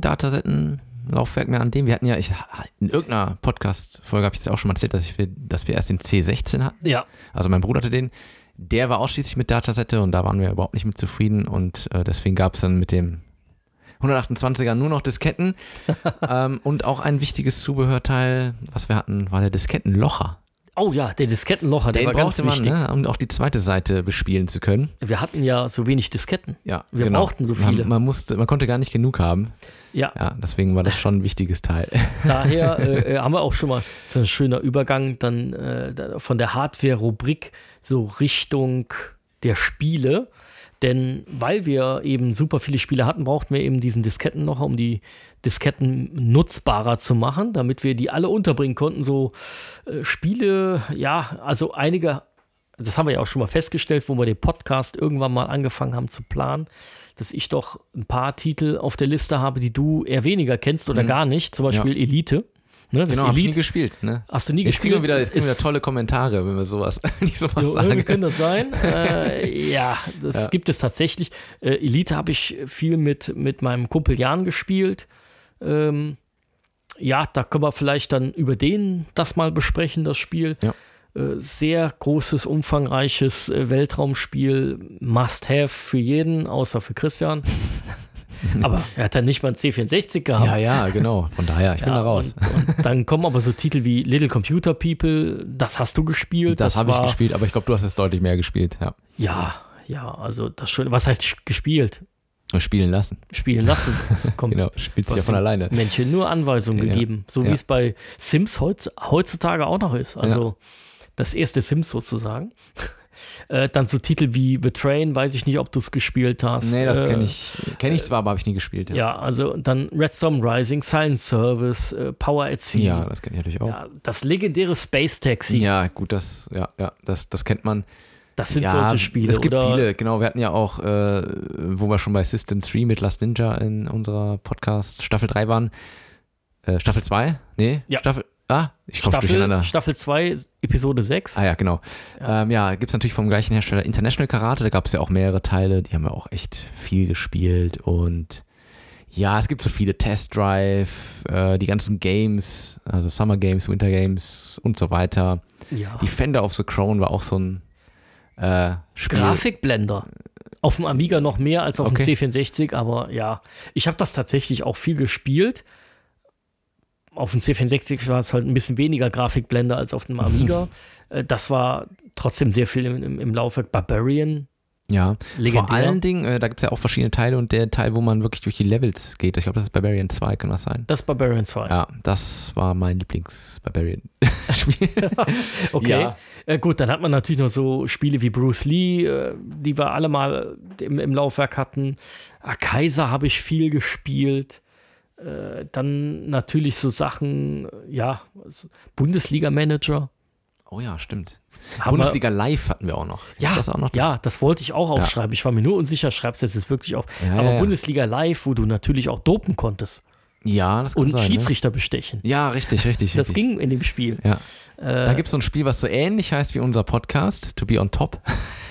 Datasetten-Laufwerk 1.04 1.48
mehr 1.48 1.62
an 1.62 1.72
dem. 1.72 1.86
Wir 1.86 1.96
hatten 1.96 2.06
ja, 2.06 2.18
ich, 2.18 2.32
in 2.80 2.90
irgendeiner 2.90 3.38
Podcast-Folge 3.42 4.26
habe 4.26 4.36
ich 4.36 4.42
es 4.42 4.48
auch 4.48 4.58
schon 4.58 4.70
mal 4.70 4.74
erzählt, 4.74 4.94
dass, 4.94 5.04
ich, 5.04 5.16
dass 5.36 5.68
wir 5.68 5.76
erst 5.76 5.90
den 5.90 6.00
C16 6.00 6.64
hatten. 6.64 6.88
Ja, 6.88 7.06
Also 7.34 7.50
mein 7.50 7.62
Bruder 7.62 7.80
hatte 7.80 7.90
den. 7.90 8.12
Der 8.56 8.90
war 8.90 9.00
ausschließlich 9.00 9.36
mit 9.36 9.50
Datasette 9.50 10.02
und 10.02 10.12
da 10.12 10.24
waren 10.24 10.40
wir 10.40 10.52
überhaupt 10.52 10.76
nicht 10.76 10.86
mit 10.86 10.98
zufrieden 10.98 11.48
und 11.48 11.90
äh, 11.92 12.04
deswegen 12.04 12.36
gab 12.36 12.54
es 12.54 12.62
dann 12.62 12.78
mit 12.78 12.92
dem 12.92 13.22
128er 14.02 14.76
nur 14.76 14.90
noch 14.90 15.02
Disketten 15.02 15.56
ähm, 16.22 16.60
und 16.64 16.86
auch 16.86 17.00
ein 17.00 17.20
wichtiges 17.20 17.64
Zubehörteil, 17.64 18.54
was 18.72 18.90
wir 18.90 18.96
hatten, 18.96 19.32
war 19.32 19.42
der 19.42 19.50
Diskettenlocher. 19.50 20.43
Oh 20.76 20.92
ja, 20.92 21.14
der 21.14 21.28
Diskettenlocher, 21.28 21.92
der 21.92 22.02
Den 22.02 22.08
war 22.08 22.14
ganz 22.14 22.40
man, 22.40 22.48
wichtig. 22.48 22.72
ne, 22.72 22.90
um 22.92 23.06
auch 23.06 23.16
die 23.18 23.28
zweite 23.28 23.60
Seite 23.60 24.02
bespielen 24.02 24.48
zu 24.48 24.60
können. 24.60 24.90
Wir 25.00 25.22
hatten 25.22 25.44
ja 25.44 25.70
so 25.70 25.86
wenig 25.86 26.10
Disketten. 26.10 26.58
Ja, 26.64 26.86
Wir 26.92 27.06
genau. 27.06 27.20
brauchten 27.20 27.46
so 27.46 27.54
viele. 27.54 27.82
Man, 27.82 27.90
man, 27.90 28.02
musste, 28.02 28.36
man 28.38 28.48
konnte 28.48 28.66
gar 28.66 28.80
nicht 28.80 28.92
genug 28.92 29.20
haben. 29.20 29.54
Ja, 29.94 30.12
Ja, 30.16 30.36
deswegen 30.42 30.76
war 30.76 30.82
das 30.82 30.98
schon 30.98 31.18
ein 31.18 31.24
wichtiges 31.24 31.62
Teil. 31.62 31.88
daher 32.24 32.80
äh, 32.80 33.14
äh, 33.14 33.18
haben 33.20 33.34
wir 33.34 33.42
auch 33.42 33.54
schon 33.54 33.70
mal, 33.70 33.84
das 34.06 34.16
ist 34.16 34.18
ein 34.18 34.26
schöner 34.26 34.62
Übergang 34.62 35.20
dann 35.20 35.54
äh, 35.54 36.20
von 36.20 36.40
der 36.40 36.56
Hardware-Rubrik 36.56 37.52
so 37.82 38.06
Richtung 38.20 38.88
der 39.44 39.54
Spiele. 39.54 40.30
Denn 40.84 41.24
weil 41.28 41.66
wir 41.66 42.02
eben 42.04 42.34
super 42.34 42.60
viele 42.60 42.78
Spiele 42.78 43.06
hatten, 43.06 43.24
brauchten 43.24 43.56
wir 43.56 43.62
eben 43.62 43.80
diesen 43.80 44.04
Diskettenlocher, 44.04 44.66
um 44.66 44.76
die 44.76 45.00
Disketten 45.46 46.12
nutzbarer 46.14 46.98
zu 46.98 47.16
machen, 47.16 47.54
damit 47.54 47.86
wir 47.86 47.96
die 47.96 48.10
alle 48.10 48.28
unterbringen 48.28 48.76
konnten. 48.76 49.06
So 49.06 49.32
äh, 49.86 50.04
Spiele, 50.04 50.82
ja, 50.94 51.40
also 51.42 51.72
einige, 51.72 52.24
das 52.78 52.98
haben 52.98 53.08
wir 53.08 53.14
ja 53.14 53.22
auch 53.22 53.28
schon 53.28 53.40
mal 53.40 53.48
festgestellt, 53.48 54.04
wo 54.10 54.16
wir 54.16 54.26
den 54.26 54.36
Podcast 54.36 54.98
irgendwann 54.98 55.32
mal 55.32 55.46
angefangen 55.46 55.96
haben 55.96 56.10
zu 56.10 56.22
planen, 56.22 56.68
dass 57.16 57.32
ich 57.32 57.48
doch 57.48 57.80
ein 57.96 58.06
paar 58.06 58.36
Titel 58.36 58.78
auf 58.78 58.98
der 58.98 59.08
Liste 59.08 59.40
habe, 59.40 59.62
die 59.62 59.72
du 59.72 60.04
eher 60.04 60.26
weniger 60.26 60.58
kennst 60.58 60.90
oder 60.90 61.06
gar 61.06 61.26
nicht. 61.26 61.56
Zum 61.56 61.64
Beispiel 61.64 61.96
Elite. 61.96 62.44
Ne, 62.94 63.08
genau, 63.08 63.28
hab 63.28 63.36
ich 63.38 63.44
nie 63.46 63.52
gespielt. 63.52 63.92
Ne? 64.04 64.24
Hast 64.30 64.48
du 64.50 64.54
nie 64.54 64.64
Jetzt 64.66 64.80
kriegen 64.80 64.92
wir 64.94 65.00
gespielt? 65.00 65.04
wieder, 65.04 65.20
jetzt 65.20 65.32
kriegen 65.32 65.46
wir 65.46 65.52
wieder 65.54 65.60
tolle 65.62 65.82
Kommentare, 65.82 66.46
wenn 66.46 66.56
wir 66.56 66.64
sowas, 66.64 67.02
nicht 67.22 67.40
sowas 67.40 67.56
Jo, 67.64 67.76
irgendwie 67.76 67.88
sagen. 67.90 68.06
könnte 68.06 68.28
das 68.28 68.38
sein. 68.38 68.72
äh, 68.84 69.70
ja, 69.72 69.98
das 70.22 70.36
Ja. 70.36 70.48
gibt 70.50 70.70
es 70.70 70.78
tatsächlich. 70.78 71.32
Äh, 71.60 71.72
Elite 71.78 72.16
habe 72.16 72.32
ich 72.32 72.56
viel 72.68 72.98
mit, 72.98 73.36
mit 73.36 73.64
meinem 73.64 73.90
Kumpel 73.90 74.20
Jan 74.20 74.46
gespielt. 74.46 75.08
Ähm, 75.60 76.18
ja, 77.00 77.26
da 77.34 77.44
können 77.44 77.64
wir 77.64 77.72
vielleicht 77.72 78.12
dann 78.14 78.32
über 78.32 78.56
den 78.56 79.08
das 79.16 79.36
mal 79.36 79.52
besprechen, 79.52 80.04
das 80.04 80.18
Spiel. 80.18 80.56
Ja. 80.62 80.76
Äh, 81.16 81.40
sehr 81.40 81.92
großes, 81.98 82.46
umfangreiches 82.46 83.50
äh, 83.50 83.72
Weltraumspiel. 83.72 84.78
Must-have 85.00 85.68
für 85.70 85.98
jeden, 85.98 86.46
außer 86.46 86.80
für 86.80 86.94
Christian. 86.94 87.42
aber 88.62 88.84
er 88.96 89.06
hat 89.06 89.16
dann 89.16 89.26
nicht 89.26 89.44
mal 89.44 89.50
ein 89.50 89.56
C64 89.56 90.22
gehabt. 90.22 90.46
Ja, 90.46 90.58
ja, 90.58 90.90
genau. 90.90 91.30
Von 91.36 91.46
daher, 91.46 91.76
ich 91.76 91.82
bin 91.82 91.90
Ja, 91.90 91.96
da 91.96 92.02
raus. 92.04 92.36
Und, 92.40 92.78
und 92.78 92.86
dann 92.86 93.06
kommen 93.06 93.26
aber 93.26 93.42
so 93.42 93.52
Titel 93.52 93.84
wie 93.84 94.04
Little 94.04 94.28
Computer 94.28 94.74
People, 94.74 95.46
das 95.48 95.80
hast 95.80 95.98
du 95.98 96.04
gespielt. 96.04 96.60
Das, 96.60 96.76
habe 96.76 96.92
ich 96.92 97.02
gespielt, 97.02 97.34
aber 97.34 97.46
ich 97.46 97.52
glaube, 97.52 97.66
du 97.66 97.74
hast 97.74 97.84
es 97.84 97.96
deutlich 97.96 98.22
mehr 98.22 98.38
gespielt. 98.38 98.78
Ja. 98.82 98.96
Ja, 99.18 99.56
ja, 99.88 100.14
also 100.16 100.50
das 100.50 100.70
schon. 100.70 100.92
Was 100.92 101.08
heißt 101.08 101.46
gespielt? 101.46 102.02
Spielen 102.60 102.92
lassen. 102.92 103.18
Spielen 103.32 103.66
lassen. 103.66 103.94
Das 104.10 104.38
kommt 104.38 104.54
Genau, 104.54 104.70
spielt 104.76 105.08
sich 105.08 105.18
ja 105.18 105.24
von 105.24 105.36
alleine. 105.36 105.70
Männchen 105.72 106.12
nur 106.12 106.30
Anweisungen 106.30 106.86
Ja, 106.86 106.94
gegeben. 106.94 107.26
So 107.30 107.44
wie 107.44 107.48
ja. 107.48 107.54
es 107.54 107.64
bei 107.64 107.96
Sims 108.18 108.60
heutz, 108.60 108.90
heutzutage 109.00 109.66
auch 109.66 109.80
noch 109.80 109.96
ist. 109.96 110.18
Also 110.18 110.58
das 111.16 111.34
erste 111.34 111.62
Sims 111.62 111.90
sozusagen. 111.90 112.54
Äh, 113.48 113.70
dann 113.70 113.88
so 113.88 113.98
Titel 114.00 114.30
wie 114.34 114.60
The 114.62 114.72
Train, 114.72 115.16
weiß 115.16 115.34
ich 115.36 115.46
nicht, 115.46 115.60
ob 115.60 115.72
du 115.72 115.80
es 115.80 115.92
gespielt 115.92 116.44
hast. 116.44 116.72
Nee, 116.74 116.86
das 116.86 117.00
Äh, 117.00 117.06
kenne 117.08 117.24
ich. 117.24 117.54
Kenne 117.80 117.96
ich 117.96 118.04
zwar, 118.04 118.20
aber 118.20 118.32
habe 118.32 118.40
ich 118.40 118.46
nie 118.46 118.54
gespielt. 118.54 118.90
Ja, 118.90 118.96
Ja, 118.96 119.16
also 119.20 119.56
dann 119.58 119.90
Redstone 119.90 120.42
Rising, 120.44 120.84
Silent 120.84 121.20
Service, 121.20 121.92
äh, 121.94 122.14
Power 122.14 122.46
at 122.46 122.62
Sea. 122.62 122.82
ja 122.82 123.06
das 123.06 123.22
kenne 123.22 123.36
ich 123.36 123.38
natürlich 123.40 123.62
auch. 123.62 123.68
Ja, 123.68 123.88
das 124.04 124.24
legendäre 124.24 124.76
Space 124.76 125.20
Taxi. 125.20 125.58
Ja, 125.58 125.88
gut, 125.88 126.12
das, 126.12 126.50
ja, 126.54 126.70
ja, 126.80 126.92
das, 127.06 127.30
das 127.30 127.46
kennt 127.46 127.66
man. 127.66 127.84
Das 128.36 128.50
sind 128.50 128.64
ja, 128.64 128.72
solche 128.90 128.98
Spiele. 128.98 129.30
Es 129.30 129.40
gibt 129.40 129.54
oder 129.54 129.72
viele, 129.74 129.94
genau. 129.94 130.20
Wir 130.20 130.26
hatten 130.26 130.40
ja 130.40 130.50
auch, 130.50 130.80
äh, 130.80 131.22
wo 131.56 131.88
wir 131.88 132.00
schon 132.00 132.14
bei 132.14 132.24
System 132.24 132.62
3 132.62 132.86
mit 132.86 133.00
Last 133.00 133.22
Ninja 133.22 133.54
in 133.56 133.88
unserer 133.88 134.40
Podcast 134.40 135.04
Staffel 135.04 135.28
3 135.28 135.48
waren. 135.48 135.70
Äh, 136.64 136.80
Staffel 136.80 137.04
2? 137.04 137.36
Nee? 137.58 137.84
Ja. 137.88 138.00
Staffel. 138.00 138.26
Ah, 138.54 138.72
ich 138.86 139.02
komme 139.02 139.14
Staffel, 139.14 139.30
durcheinander. 139.30 139.64
Staffel 139.64 139.96
2, 139.96 140.38
Episode 140.62 141.02
6. 141.02 141.38
Ah 141.38 141.46
ja, 141.46 141.56
genau. 141.56 141.80
Ja. 142.20 142.28
Ja, 142.28 142.42
ähm, 142.44 142.52
ja 142.52 142.72
gibt 142.76 142.92
es 142.92 142.94
natürlich 142.94 143.14
vom 143.14 143.28
gleichen 143.28 143.54
Hersteller 143.54 143.84
International 143.84 144.28
Karate. 144.28 144.64
Da 144.64 144.70
gab 144.70 144.86
es 144.86 144.92
ja 144.92 145.00
auch 145.00 145.10
mehrere 145.10 145.42
Teile. 145.42 145.82
Die 145.82 145.94
haben 145.94 146.04
wir 146.04 146.12
auch 146.12 146.32
echt 146.32 146.56
viel 146.76 147.08
gespielt. 147.08 147.78
Und 147.78 148.44
ja, 149.10 149.40
es 149.40 149.48
gibt 149.48 149.62
so 149.62 149.70
viele 149.70 149.98
Test 149.98 150.36
Drive, 150.36 151.24
äh, 151.30 151.58
die 151.58 151.66
ganzen 151.66 152.00
Games, 152.00 152.80
also 152.86 153.10
Summer 153.10 153.38
Games, 153.38 153.68
Winter 153.70 153.90
Games 153.90 154.60
und 154.64 154.78
so 154.78 154.92
weiter. 154.92 155.42
Ja. 155.72 155.98
Defender 155.98 156.44
of 156.44 156.54
the 156.54 156.64
Crown 156.64 157.00
war 157.00 157.10
auch 157.10 157.24
so 157.24 157.40
ein 157.40 157.62
äh, 158.36 158.74
Spiel. 158.94 159.20
Grafikblender. 159.20 160.06
Auf 160.62 160.78
dem 160.78 160.86
Amiga 160.86 161.22
noch 161.22 161.40
mehr 161.40 161.64
als 161.64 161.80
auf 161.80 161.88
Okay. 161.88 162.06
dem 162.06 162.32
C64, 162.32 162.74
aber 162.74 163.12
ja, 163.12 163.42
ich 163.74 163.88
habe 163.88 163.98
das 163.98 164.14
tatsächlich 164.14 164.64
auch 164.64 164.78
viel 164.78 164.96
gespielt. 164.96 165.64
Auf 167.16 167.32
dem 167.32 167.42
C64 167.42 168.08
war 168.08 168.20
es 168.20 168.34
halt 168.34 168.46
ein 168.48 168.54
bisschen 168.54 168.78
weniger 168.78 169.10
Grafikblender 169.10 169.78
als 169.78 169.94
auf 169.94 170.06
dem 170.06 170.20
Amiga. 170.20 170.68
Äh, 171.10 171.24
das 171.26 171.50
war 171.50 171.88
trotzdem 172.16 172.54
sehr 172.54 172.66
viel 172.66 172.86
im, 172.86 173.04
im, 173.04 173.20
im 173.20 173.36
Laufwerk. 173.36 173.72
Barbarian, 173.72 174.48
Ja, 174.90 175.16
legendär. 175.38 175.68
vor 175.68 175.76
allen 175.76 176.00
Dingen, 176.02 176.24
äh, 176.26 176.40
da 176.40 176.48
gibt 176.48 176.60
es 176.62 176.64
ja 176.64 176.72
auch 176.72 176.80
verschiedene 176.80 177.12
Teile 177.12 177.38
und 177.38 177.52
der 177.52 177.70
Teil, 177.70 177.94
wo 177.94 178.02
man 178.02 178.24
wirklich 178.24 178.42
durch 178.42 178.56
die 178.58 178.64
Levels 178.64 179.18
geht, 179.20 179.38
ich 179.38 179.44
glaube, 179.44 179.56
das 179.56 179.64
ist 179.64 179.70
Barbarian 179.72 180.10
2, 180.10 180.38
kann 180.38 180.50
das 180.50 180.64
sein? 180.64 180.86
das 180.88 181.02
ist 181.02 181.06
Barbarian 181.06 181.46
2. 181.46 181.68
Ja, 181.68 181.88
das 182.04 182.56
war 182.56 182.74
mein 182.74 182.98
Lieblings-Barbarian-Spiel. 183.00 184.90
Okay. 185.74 185.90
Ja. 185.90 186.18
Äh, 186.46 186.58
gut, 186.60 186.80
dann 186.80 186.90
hat 186.90 187.02
man 187.02 187.12
natürlich 187.12 187.40
noch 187.40 187.50
so 187.50 187.86
Spiele 187.88 188.22
wie 188.22 188.30
Bruce 188.30 188.66
Lee, 188.66 189.06
äh, 189.06 189.36
die 189.40 189.78
wir 189.78 189.92
alle 189.92 190.10
mal 190.10 190.58
im, 190.80 191.00
im 191.00 191.14
Laufwerk 191.14 191.58
hatten. 191.58 191.96
Ah, 192.42 192.56
Kaiser 192.56 193.10
habe 193.12 193.28
ich 193.28 193.40
viel 193.42 193.70
gespielt. 193.70 194.62
Äh, 195.18 195.66
dann 195.72 196.30
natürlich 196.30 196.78
so 196.78 196.90
Sachen, 196.90 197.66
äh, 197.66 197.70
ja, 197.90 198.22
Bundesliga-Manager. 198.96 200.10
Oh 200.70 200.80
ja, 200.80 200.98
stimmt. 200.98 201.40
Haben 201.80 201.92
Bundesliga 201.98 202.30
Live 202.30 202.70
hatten 202.70 202.88
wir 202.88 202.98
auch 202.98 203.06
noch. 203.06 203.22
Ja, 203.38 203.54
das 203.56 203.70
auch 203.70 203.78
noch 203.78 203.90
das? 203.90 203.98
ja, 204.00 204.18
das 204.22 204.42
wollte 204.42 204.64
ich 204.64 204.74
auch 204.74 204.90
aufschreiben. 204.90 205.32
Ich 205.32 205.46
war 205.46 205.52
mir 205.52 205.62
nur 205.62 205.78
unsicher, 205.78 206.10
schreibst 206.10 206.42
du 206.42 206.46
es 206.48 206.70
wirklich 206.70 206.96
auf. 206.96 207.06
Ja, 207.24 207.34
Aber 207.34 207.44
ja, 207.44 207.54
ja. 207.54 207.60
Bundesliga 207.60 208.06
Live, 208.06 208.48
wo 208.48 208.56
du 208.56 208.66
natürlich 208.66 209.08
auch 209.08 209.20
dopen 209.20 209.56
konntest 209.56 210.02
Ja, 210.44 210.82
das 210.82 210.96
kann 210.96 211.04
und 211.04 211.12
sein. 211.12 211.22
Ne? 211.22 211.28
Schiedsrichter 211.28 211.70
bestechen. 211.70 212.20
Ja, 212.24 212.50
richtig, 212.50 212.86
richtig. 212.86 213.14
Das 213.14 213.30
richtig. 213.30 213.36
ging 213.36 213.60
in 213.60 213.70
dem 213.70 213.84
Spiel. 213.84 214.18
Ja. 214.24 214.40
Äh, 214.78 215.06
Da 215.06 215.14
gibt 215.14 215.28
es 215.28 215.32
so 215.32 215.38
ein 215.38 215.44
Spiel, 215.44 215.64
was 215.66 215.80
so 215.80 215.86
ähnlich 215.88 216.34
heißt 216.34 216.56
wie 216.56 216.60
unser 216.60 216.84
Podcast, 216.84 217.56
To 217.58 217.68
Be 217.68 217.80
on 217.80 217.92
Top. 217.92 218.20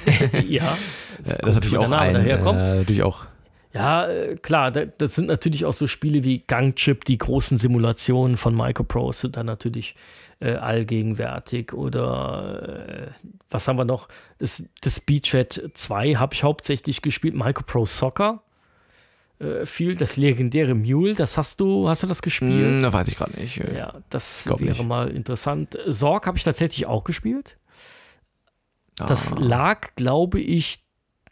ja. 0.48 0.76
Äh, 1.24 1.38
Das 1.38 1.50
ist 1.50 1.54
natürlich 1.54 1.78
auch 1.78 1.90
ein, 1.92 2.16
äh, 2.16 2.36
natürlich 2.36 3.04
auch 3.04 3.26
Ja, 3.74 4.06
äh, 4.06 4.34
klar, 4.36 4.70
da- 4.70 4.84
das 4.86 5.14
sind 5.14 5.26
natürlich 5.28 5.64
auch 5.64 5.72
so 5.72 5.86
Spiele 5.86 6.24
wie 6.24 6.40
Gangchip, 6.46 7.04
die 7.06 7.16
großen 7.18 7.56
Simulationen 7.58 8.36
von 8.36 8.54
Microprose 8.54 9.20
sind 9.22 9.36
dann 9.36 9.46
natürlich 9.46 9.94
äh, 10.40 10.54
allgegenwärtig. 10.56 11.72
Oder 11.72 13.08
äh, 13.22 13.26
was 13.50 13.68
haben 13.68 13.76
wir 13.78 13.84
noch? 13.84 14.08
Das, 14.38 14.64
das 14.82 14.96
Speedchat 14.96 15.62
2 15.74 16.14
habe 16.16 16.34
ich 16.34 16.42
hauptsächlich 16.42 17.00
gespielt, 17.00 17.34
Microprose 17.34 17.94
Soccer. 17.94 18.42
Äh, 19.38 19.64
viel, 19.66 19.96
das 19.96 20.16
legendäre 20.16 20.74
Mule, 20.74 21.14
das 21.14 21.38
hast 21.38 21.60
du, 21.60 21.88
hast 21.88 22.02
du 22.02 22.06
das 22.08 22.20
gespielt? 22.22 22.52
Hm, 22.76 22.82
da 22.82 22.92
weiß 22.92 23.08
ich 23.08 23.16
gerade 23.16 23.40
nicht. 23.40 23.56
Ja, 23.56 23.94
das 24.10 24.46
wäre 24.46 24.60
nicht. 24.62 24.82
mal 24.84 25.10
interessant. 25.10 25.78
Sorg 25.86 26.26
habe 26.26 26.36
ich 26.36 26.44
tatsächlich 26.44 26.86
auch 26.86 27.04
gespielt. 27.04 27.56
Das 28.96 29.32
Ah. 29.32 29.38
lag, 29.40 29.94
glaube 29.96 30.40
ich, 30.40 30.81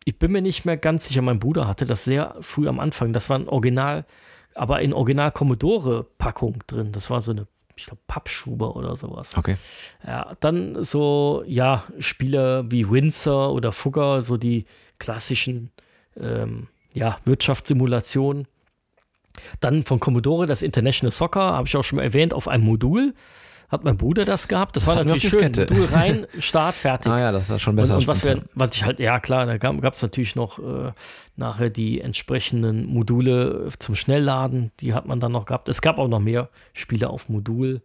ich 0.05 0.19
bin 0.19 0.33
mir 0.33 0.43
nicht 0.43 0.65
mehr 0.65 0.77
ganz 0.77 1.07
sicher, 1.07 1.23
mein 1.23 1.39
Bruder 1.39 1.67
hatte 1.67 1.85
das 1.85 2.05
sehr 2.05 2.37
früh 2.41 2.69
am 2.69 2.81
Anfang. 2.81 3.13
Das 3.13 3.29
war 3.29 3.39
ein 3.39 3.49
Original, 3.49 4.07
aber 4.55 4.81
in 4.81 4.93
Original 4.93 5.31
Commodore-Packung 5.31 6.59
drin. 6.67 6.93
Das 6.93 7.11
war 7.11 7.21
so 7.21 7.33
eine, 7.33 7.47
ich 7.77 7.87
glaube, 7.87 8.01
Pappschuber 8.07 8.77
oder 8.77 8.97
sowas. 8.97 9.37
Okay. 9.37 9.57
Ja, 10.07 10.37
dann 10.41 10.83
so, 10.83 11.45
ja, 11.47 11.85
Spiele 11.99 12.65
wie 12.69 12.89
Windsor 12.89 13.53
oder 13.53 13.73
Fugger, 13.73 14.23
so 14.23 14.37
die 14.37 14.65
klassischen, 14.99 15.71
ähm, 16.19 16.69
ja, 16.95 17.19
Wirtschaftssimulationen. 17.25 18.47
Dann 19.61 19.85
von 19.85 20.01
Commodore 20.01 20.47
das 20.47 20.63
International 20.63 21.13
Soccer, 21.13 21.41
habe 21.41 21.69
ich 21.69 21.77
auch 21.77 21.85
schon 21.85 21.97
mal 21.97 22.03
erwähnt, 22.03 22.35
auf 22.35 22.49
einem 22.49 22.65
Modul. 22.65 23.15
Hat 23.71 23.85
mein 23.85 23.97
Bruder 23.97 24.25
das 24.25 24.49
gehabt. 24.49 24.75
Das, 24.77 24.85
Das 24.85 24.97
war 24.97 25.05
natürlich 25.05 25.29
schön. 25.31 25.53
Modul 25.57 25.85
rein, 25.87 26.27
Start, 26.41 26.75
fertig. 26.75 27.11
Ah 27.13 27.21
ja, 27.21 27.33
das 27.33 27.49
ist 27.51 27.63
schon 27.63 27.73
Und, 27.73 27.77
besser. 27.77 27.97
und 27.97 28.07
was, 28.09 28.19
stimmt, 28.19 28.43
wir, 28.45 28.51
was 28.55 28.73
ich 28.73 28.85
halt, 28.85 28.99
ja 28.99 29.21
klar, 29.21 29.47
da 29.47 29.57
gab 29.59 29.95
es 29.95 30.03
natürlich 30.03 30.35
noch 30.35 30.59
äh, 30.59 30.93
nachher 31.37 31.71
die 31.71 32.01
entsprechenden 32.01 32.87
Module 32.87 33.69
zum 33.79 33.95
Schnellladen, 33.95 34.73
die 34.81 34.93
hat 34.93 35.07
man 35.07 35.21
dann 35.21 35.33
noch 35.33 35.45
gehabt. 35.47 35.69
Es 35.69 35.83
gab 35.83 35.99
auch 35.99 36.09
noch 36.09 36.19
mehr 36.21 36.49
Spiele 36.73 37.11
auf 37.11 37.29
Modul. 37.29 37.83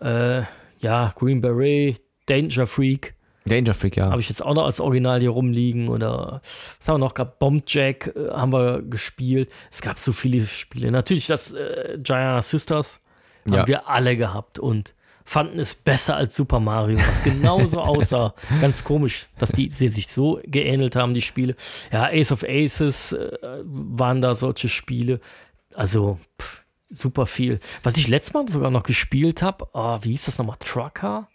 Äh, 0.00 0.42
ja, 0.78 1.12
Green 1.18 1.40
Beret, 1.42 2.00
Danger 2.26 2.66
Freak. 2.66 3.14
Danger 3.46 3.74
Freak, 3.74 3.96
ja. 3.96 4.10
habe 4.10 4.20
ich 4.20 4.28
jetzt 4.28 4.42
auch 4.44 4.54
noch 4.54 4.64
als 4.64 4.80
Original 4.80 5.20
hier 5.20 5.30
rumliegen. 5.30 5.88
Oder 5.88 6.40
was 6.78 6.88
haben 6.88 6.94
wir 7.00 7.06
noch 7.06 7.14
gehabt? 7.14 7.38
Bomb 7.38 7.64
Jack 7.66 8.14
äh, 8.16 8.30
haben 8.30 8.52
wir 8.52 8.80
gespielt. 8.82 9.50
Es 9.70 9.82
gab 9.82 9.98
so 9.98 10.12
viele 10.12 10.46
Spiele. 10.46 10.90
Natürlich 10.90 11.26
das 11.26 11.52
äh, 11.52 11.98
Giant 12.02 12.44
Sisters 12.44 13.00
haben 13.46 13.54
Ja. 13.54 13.66
wir 13.66 13.88
alle 13.88 14.16
gehabt 14.16 14.58
und 14.58 14.94
fanden 15.24 15.58
es 15.58 15.74
besser 15.74 16.16
als 16.16 16.34
Super 16.34 16.60
Mario, 16.60 16.98
was 16.98 17.22
genauso 17.22 17.80
aussah. 17.80 18.34
Ganz 18.60 18.84
komisch, 18.84 19.26
dass 19.38 19.52
die 19.52 19.70
sie 19.70 19.88
sich 19.88 20.08
so 20.08 20.40
geähnelt 20.44 20.96
haben, 20.96 21.14
die 21.14 21.22
Spiele. 21.22 21.56
Ja, 21.92 22.06
Ace 22.06 22.32
of 22.32 22.44
Aces 22.44 23.12
äh, 23.12 23.30
waren 23.64 24.20
da 24.20 24.34
solche 24.34 24.68
Spiele. 24.68 25.20
Also 25.74 26.18
pff, 26.40 26.64
super 26.90 27.26
viel. 27.26 27.60
Was 27.82 27.96
ich 27.96 28.08
letztes 28.08 28.34
Mal 28.34 28.48
sogar 28.48 28.70
noch 28.70 28.82
gespielt 28.82 29.42
habe, 29.42 29.68
ah, 29.74 30.00
wie 30.02 30.10
hieß 30.10 30.26
das 30.26 30.38
nochmal? 30.38 30.56
Trucker? 30.58 31.28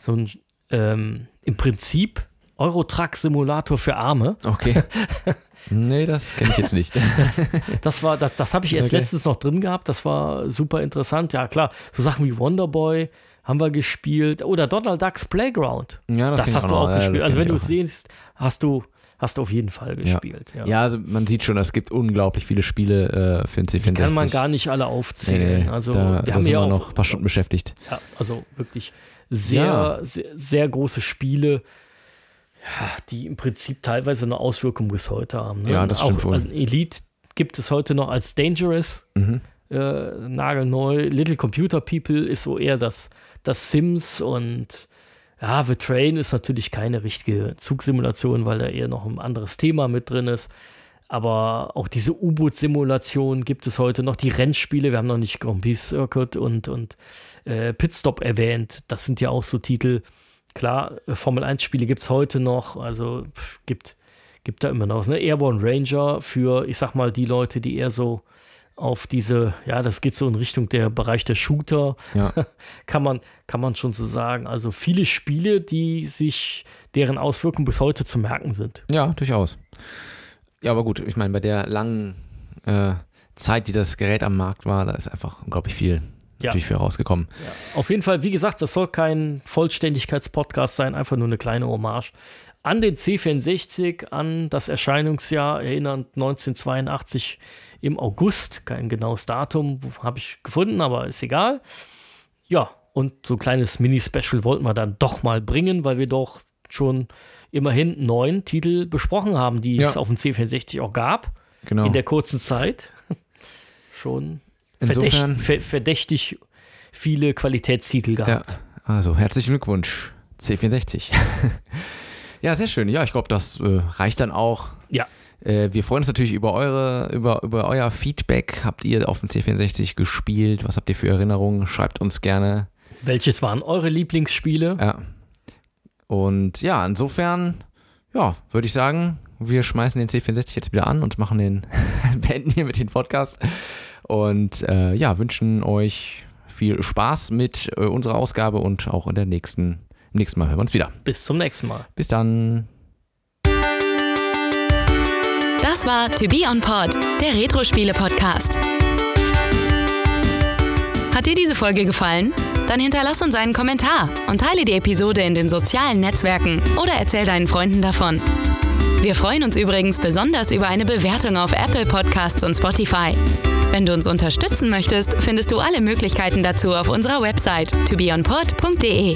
so 0.00 0.12
ein 0.12 0.30
ähm, 0.70 1.28
im 1.42 1.56
Prinzip 1.56 2.26
Eurotruck-Simulator 2.56 3.78
für 3.78 3.96
Arme. 3.96 4.36
Okay. 4.44 4.82
nee, 5.68 6.06
das 6.06 6.34
kenne 6.36 6.50
ich 6.50 6.56
jetzt 6.58 6.72
nicht. 6.72 6.92
Das, 7.18 7.42
das 7.82 8.02
war, 8.02 8.16
das, 8.16 8.34
das 8.36 8.54
habe 8.54 8.66
ich 8.66 8.74
erst 8.74 8.88
Okay. 8.88 8.96
letztens 8.96 9.24
noch 9.24 9.36
drin 9.36 9.60
gehabt. 9.60 9.88
Das 9.88 10.04
war 10.04 10.48
super 10.48 10.80
interessant. 10.82 11.32
Ja, 11.32 11.46
klar, 11.48 11.70
so 11.92 12.02
Sachen 12.02 12.24
wie 12.24 12.38
Wonderboy 12.38 13.08
haben 13.44 13.60
wir 13.60 13.70
gespielt. 13.70 14.42
Oder 14.44 14.66
Donald 14.66 15.02
Ducks 15.02 15.24
Playground. 15.24 16.00
ja, 16.08 16.34
Das, 16.36 16.48
ich 16.48 16.54
hast 16.54 16.64
du 16.64 16.68
noch. 16.68 16.82
auch 16.82 16.88
Ja, 16.88 16.94
das 16.96 17.04
gespielt. 17.04 17.22
kenn 17.22 17.30
Also 17.30 17.38
wenn 17.40 17.48
du 17.48 17.54
auch. 17.54 17.58
es 17.60 17.66
siehst, 17.66 18.08
hast 18.36 18.62
du, 18.62 18.84
hast 19.18 19.38
du 19.38 19.42
auf 19.42 19.52
jeden 19.52 19.68
Fall 19.70 19.96
gespielt. 19.96 20.52
Ja. 20.56 20.66
Ja, 20.66 20.80
also 20.82 20.98
man 20.98 21.26
sieht 21.26 21.42
schon, 21.44 21.56
es 21.58 21.72
gibt 21.72 21.90
unglaublich 21.90 22.46
viele 22.46 22.62
Spiele 22.62 23.42
äh, 23.44 23.48
für 23.48 23.62
den 23.62 23.66
C64. 23.66 23.94
Kann 23.94 24.14
man 24.14 24.30
gar 24.30 24.48
nicht 24.48 24.68
alle 24.68 24.84
Nee, 24.84 24.90
aufzählen. 24.90 25.64
nee, 25.64 25.68
also 25.68 25.92
da, 25.92 26.22
wir 26.24 26.34
haben 26.34 26.42
sind 26.42 26.52
ja 26.52 26.60
wir 26.60 26.64
auch 26.66 26.68
noch 26.70 26.88
ein 26.90 26.94
paar 26.94 27.04
Stunden 27.04 27.24
beschäftigt. 27.24 27.74
Ja, 27.90 28.00
also 28.18 28.44
wirklich 28.56 28.92
sehr, 29.30 29.64
Ja. 29.64 29.98
sehr, 30.02 30.24
sehr 30.34 30.68
große 30.68 31.00
Spiele, 31.00 31.62
ja, 32.62 32.90
die 33.10 33.26
im 33.26 33.36
Prinzip 33.36 33.82
teilweise 33.82 34.26
eine 34.26 34.38
Auswirkung 34.38 34.88
bis 34.88 35.10
heute 35.10 35.38
haben. 35.38 35.62
Ne? 35.62 35.72
Ja, 35.72 35.86
das 35.86 36.00
stimmt 36.00 36.20
auch, 36.20 36.24
wohl. 36.24 36.34
also 36.34 36.48
Elite 36.50 37.00
gibt 37.34 37.58
es 37.58 37.70
heute 37.70 37.94
noch 37.94 38.08
als 38.08 38.34
Dangerous, 38.34 39.06
Mhm. 39.14 39.40
äh, 39.70 40.10
nagelneu. 40.28 41.08
Little 41.08 41.36
Computer 41.36 41.80
People 41.80 42.26
ist 42.26 42.42
so 42.42 42.58
eher 42.58 42.76
das, 42.76 43.08
das 43.42 43.70
Sims 43.70 44.20
und 44.20 44.88
ja, 45.40 45.64
The 45.64 45.74
Train 45.76 46.18
ist 46.18 46.32
natürlich 46.32 46.70
keine 46.70 47.02
richtige 47.02 47.54
Zugsimulation, 47.56 48.44
weil 48.44 48.58
da 48.58 48.66
eher 48.68 48.88
noch 48.88 49.06
ein 49.06 49.18
anderes 49.18 49.56
Thema 49.56 49.88
mit 49.88 50.10
drin 50.10 50.26
ist. 50.26 50.50
Aber 51.08 51.76
auch 51.76 51.88
diese 51.88 52.12
U-Boot-Simulation 52.22 53.44
gibt 53.44 53.66
es 53.66 53.78
heute 53.78 54.02
noch. 54.02 54.16
Die 54.16 54.28
Rennspiele, 54.28 54.90
wir 54.92 54.98
haben 54.98 55.06
noch 55.08 55.16
nicht 55.16 55.40
Grand 55.40 55.62
Prix 55.62 55.88
Circuit 55.88 56.36
und, 56.36 56.68
und 56.68 56.96
äh, 57.46 57.72
Pitstop 57.72 58.20
erwähnt. 58.22 58.80
Das 58.88 59.06
sind 59.06 59.20
ja 59.20 59.30
auch 59.30 59.42
so 59.42 59.58
Titel. 59.58 59.96
Äh, 59.96 60.19
Formel 60.54 61.44
1-Spiele 61.44 61.86
gibt 61.86 62.02
es 62.02 62.10
heute 62.10 62.40
noch. 62.40 62.76
Also 62.76 63.24
pff, 63.34 63.60
gibt, 63.66 63.96
gibt 64.44 64.64
da 64.64 64.68
immer 64.70 64.86
noch. 64.86 65.06
Ne? 65.06 65.18
Airborne 65.18 65.62
Ranger 65.62 66.20
für, 66.20 66.66
ich 66.68 66.78
sag 66.78 66.94
mal, 66.94 67.12
die 67.12 67.24
Leute, 67.24 67.60
die 67.60 67.76
eher 67.76 67.90
so 67.90 68.22
auf 68.76 69.06
diese, 69.06 69.52
ja, 69.66 69.82
das 69.82 70.00
geht 70.00 70.16
so 70.16 70.26
in 70.26 70.34
Richtung 70.34 70.68
der 70.70 70.88
Bereich 70.88 71.24
der 71.24 71.34
Shooter, 71.34 71.96
Ja. 72.14 72.32
kann 72.86 73.02
man, 73.02 73.20
kann 73.46 73.60
man 73.60 73.76
schon 73.76 73.92
so 73.92 74.06
sagen. 74.06 74.46
Also 74.46 74.70
viele 74.70 75.04
Spiele, 75.04 75.60
die 75.60 76.06
sich, 76.06 76.64
deren 76.94 77.18
Auswirkungen 77.18 77.66
bis 77.66 77.78
heute 77.80 78.04
zu 78.04 78.18
merken 78.18 78.54
sind. 78.54 78.82
ja, 78.90 79.08
durchaus. 79.08 79.58
Ja, 80.62 80.72
aber 80.72 80.82
gut, 80.84 81.00
ich 81.00 81.16
meine, 81.16 81.32
bei 81.32 81.40
der 81.40 81.66
langen 81.66 82.16
äh, 82.66 82.92
Zeit, 83.34 83.68
die 83.68 83.72
das 83.72 83.96
Gerät 83.96 84.22
am 84.22 84.36
Markt 84.36 84.66
war, 84.66 84.84
da 84.84 84.92
ist 84.92 85.08
einfach 85.08 85.42
unglaublich 85.42 85.74
viel, 85.74 86.02
Ja. 86.42 86.48
natürlich 86.48 86.66
viel 86.66 86.76
rausgekommen. 86.76 87.28
Auf 87.74 87.90
jeden 87.90 88.02
Fall, 88.02 88.22
wie 88.22 88.30
gesagt, 88.30 88.62
das 88.62 88.72
soll 88.72 88.88
kein 88.88 89.42
Vollständigkeitspodcast 89.44 90.76
sein, 90.76 90.94
einfach 90.94 91.16
nur 91.16 91.26
eine 91.26 91.38
kleine 91.38 91.66
Hommage 91.66 92.12
an 92.62 92.80
den 92.82 92.96
C64, 92.96 94.06
an 94.10 94.50
das 94.50 94.68
Erscheinungsjahr, 94.68 95.62
erinnernd 95.62 96.08
1982 96.14 97.38
im 97.80 97.98
August. 97.98 98.66
Kein 98.66 98.88
genaues 98.90 99.24
Datum 99.26 99.80
habe 100.02 100.18
ich 100.18 100.42
gefunden, 100.42 100.80
aber 100.82 101.06
ist 101.06 101.22
egal. 101.22 101.62
Ja, 102.48 102.70
und 102.92 103.26
so 103.26 103.34
ein 103.34 103.38
kleines 103.38 103.78
Mini-Special 103.78 104.44
wollten 104.44 104.64
wir 104.64 104.74
dann 104.74 104.96
doch 104.98 105.22
mal 105.22 105.40
bringen, 105.40 105.84
weil 105.84 105.96
wir 105.96 106.06
doch 106.06 106.40
schon 106.68 107.08
immerhin 107.50 108.04
neun 108.04 108.44
Titel 108.44 108.84
besprochen 108.86 109.38
haben, 109.38 109.60
die 109.62 109.80
es 109.80 109.94
Ja. 109.94 110.00
auf 110.00 110.08
dem 110.08 110.16
C64 110.18 110.80
auch 110.82 110.92
gab 110.92 111.32
Genau. 111.64 111.84
in 111.86 111.92
der 111.94 112.02
kurzen 112.02 112.38
Zeit. 112.38 112.90
Schon 113.94 114.40
Insofern- 114.80 115.36
verdächt, 115.36 115.44
ver 115.44 115.60
verdächtig 115.60 116.38
viele 116.92 117.34
Qualitätstitel 117.34 118.18
ja, 118.18 118.24
gehabt. 118.24 118.58
also 118.84 119.16
herzlichen 119.16 119.50
Glückwunsch, 119.50 120.12
C64. 120.40 121.12
ja, 122.40 122.54
sehr 122.56 122.66
schön. 122.66 122.88
Ja, 122.88 123.04
ich 123.04 123.12
glaube, 123.12 123.28
das 123.28 123.60
äh, 123.60 123.80
reicht 123.98 124.20
dann 124.20 124.30
auch. 124.30 124.70
Ja. 124.88 125.06
Äh, 125.40 125.70
wir 125.72 125.84
freuen 125.84 126.00
uns 126.00 126.08
natürlich 126.08 126.32
über 126.32 126.52
eure, 126.52 127.10
über, 127.12 127.42
über 127.42 127.68
euer 127.68 127.90
Feedback. 127.90 128.62
Habt 128.64 128.84
ihr 128.84 129.08
auf 129.08 129.20
dem 129.20 129.28
C64 129.28 129.94
gespielt? 129.94 130.66
Was 130.66 130.76
habt 130.76 130.88
ihr 130.88 130.96
für 130.96 131.08
Erinnerungen? 131.08 131.66
Schreibt 131.66 132.00
uns 132.00 132.20
gerne. 132.20 132.68
Welches 133.02 133.40
waren 133.40 133.62
eure 133.62 133.88
Lieblingsspiele? 133.88 134.76
Ja. 134.78 134.98
Und 136.06 136.60
ja, 136.60 136.84
insofern, 136.84 137.54
ja, 138.12 138.34
würde 138.50 138.66
ich 138.66 138.72
sagen, 138.72 139.18
wir 139.38 139.62
schmeißen 139.62 139.98
den 139.98 140.08
C64 140.08 140.56
jetzt 140.56 140.72
wieder 140.72 140.86
an 140.86 141.02
und 141.02 141.18
machen 141.18 141.38
den, 141.38 141.66
beenden 142.20 142.50
hier 142.50 142.64
mit 142.64 142.78
dem 142.78 142.88
Podcast. 142.88 143.38
Und 144.04 144.62
äh, 144.68 144.94
ja, 144.94 145.18
wünschen 145.18 145.62
euch 145.62 146.24
viel 146.46 146.82
Spaß 146.82 147.30
mit 147.30 147.70
äh, 147.76 147.84
unserer 147.84 148.16
Ausgabe 148.16 148.58
und 148.58 148.88
auch 148.88 149.06
in 149.06 149.14
der 149.14 149.26
nächsten, 149.26 149.80
im 150.12 150.18
nächsten 150.18 150.40
Mal 150.40 150.48
hören 150.48 150.58
wir 150.58 150.62
uns 150.62 150.74
wieder. 150.74 150.90
Bis 151.04 151.24
zum 151.24 151.38
nächsten 151.38 151.68
Mal. 151.68 151.86
Bis 151.94 152.08
dann. 152.08 152.68
Das 155.62 155.86
war 155.86 156.10
To 156.10 156.26
Be 156.26 156.42
On 156.50 156.60
Pod, 156.60 156.90
der 157.20 157.34
Retro-Spiele-Podcast. 157.34 158.56
Hat 161.14 161.26
dir 161.26 161.34
diese 161.34 161.54
Folge 161.54 161.84
gefallen? 161.84 162.32
Dann 162.66 162.80
hinterlass 162.80 163.20
uns 163.20 163.34
einen 163.34 163.52
Kommentar 163.52 164.08
und 164.28 164.40
teile 164.40 164.64
die 164.64 164.72
Episode 164.72 165.22
in 165.22 165.34
den 165.34 165.48
sozialen 165.48 166.00
Netzwerken 166.00 166.62
oder 166.80 166.92
erzähl 166.92 167.24
deinen 167.24 167.48
Freunden 167.48 167.82
davon. 167.82 168.20
Wir 169.02 169.14
freuen 169.14 169.42
uns 169.42 169.56
übrigens 169.56 169.98
besonders 169.98 170.50
über 170.50 170.68
eine 170.68 170.84
Bewertung 170.84 171.36
auf 171.36 171.52
Apple 171.52 171.86
Podcasts 171.86 172.44
und 172.44 172.54
Spotify. 172.54 173.14
Wenn 173.70 173.86
du 173.86 173.94
uns 173.94 174.06
unterstützen 174.06 174.68
möchtest, 174.68 175.14
findest 175.22 175.52
du 175.52 175.60
alle 175.60 175.80
Möglichkeiten 175.80 176.42
dazu 176.42 176.74
auf 176.74 176.88
unserer 176.88 177.22
Website 177.22 177.70
tobeonpod.de. 177.88 179.14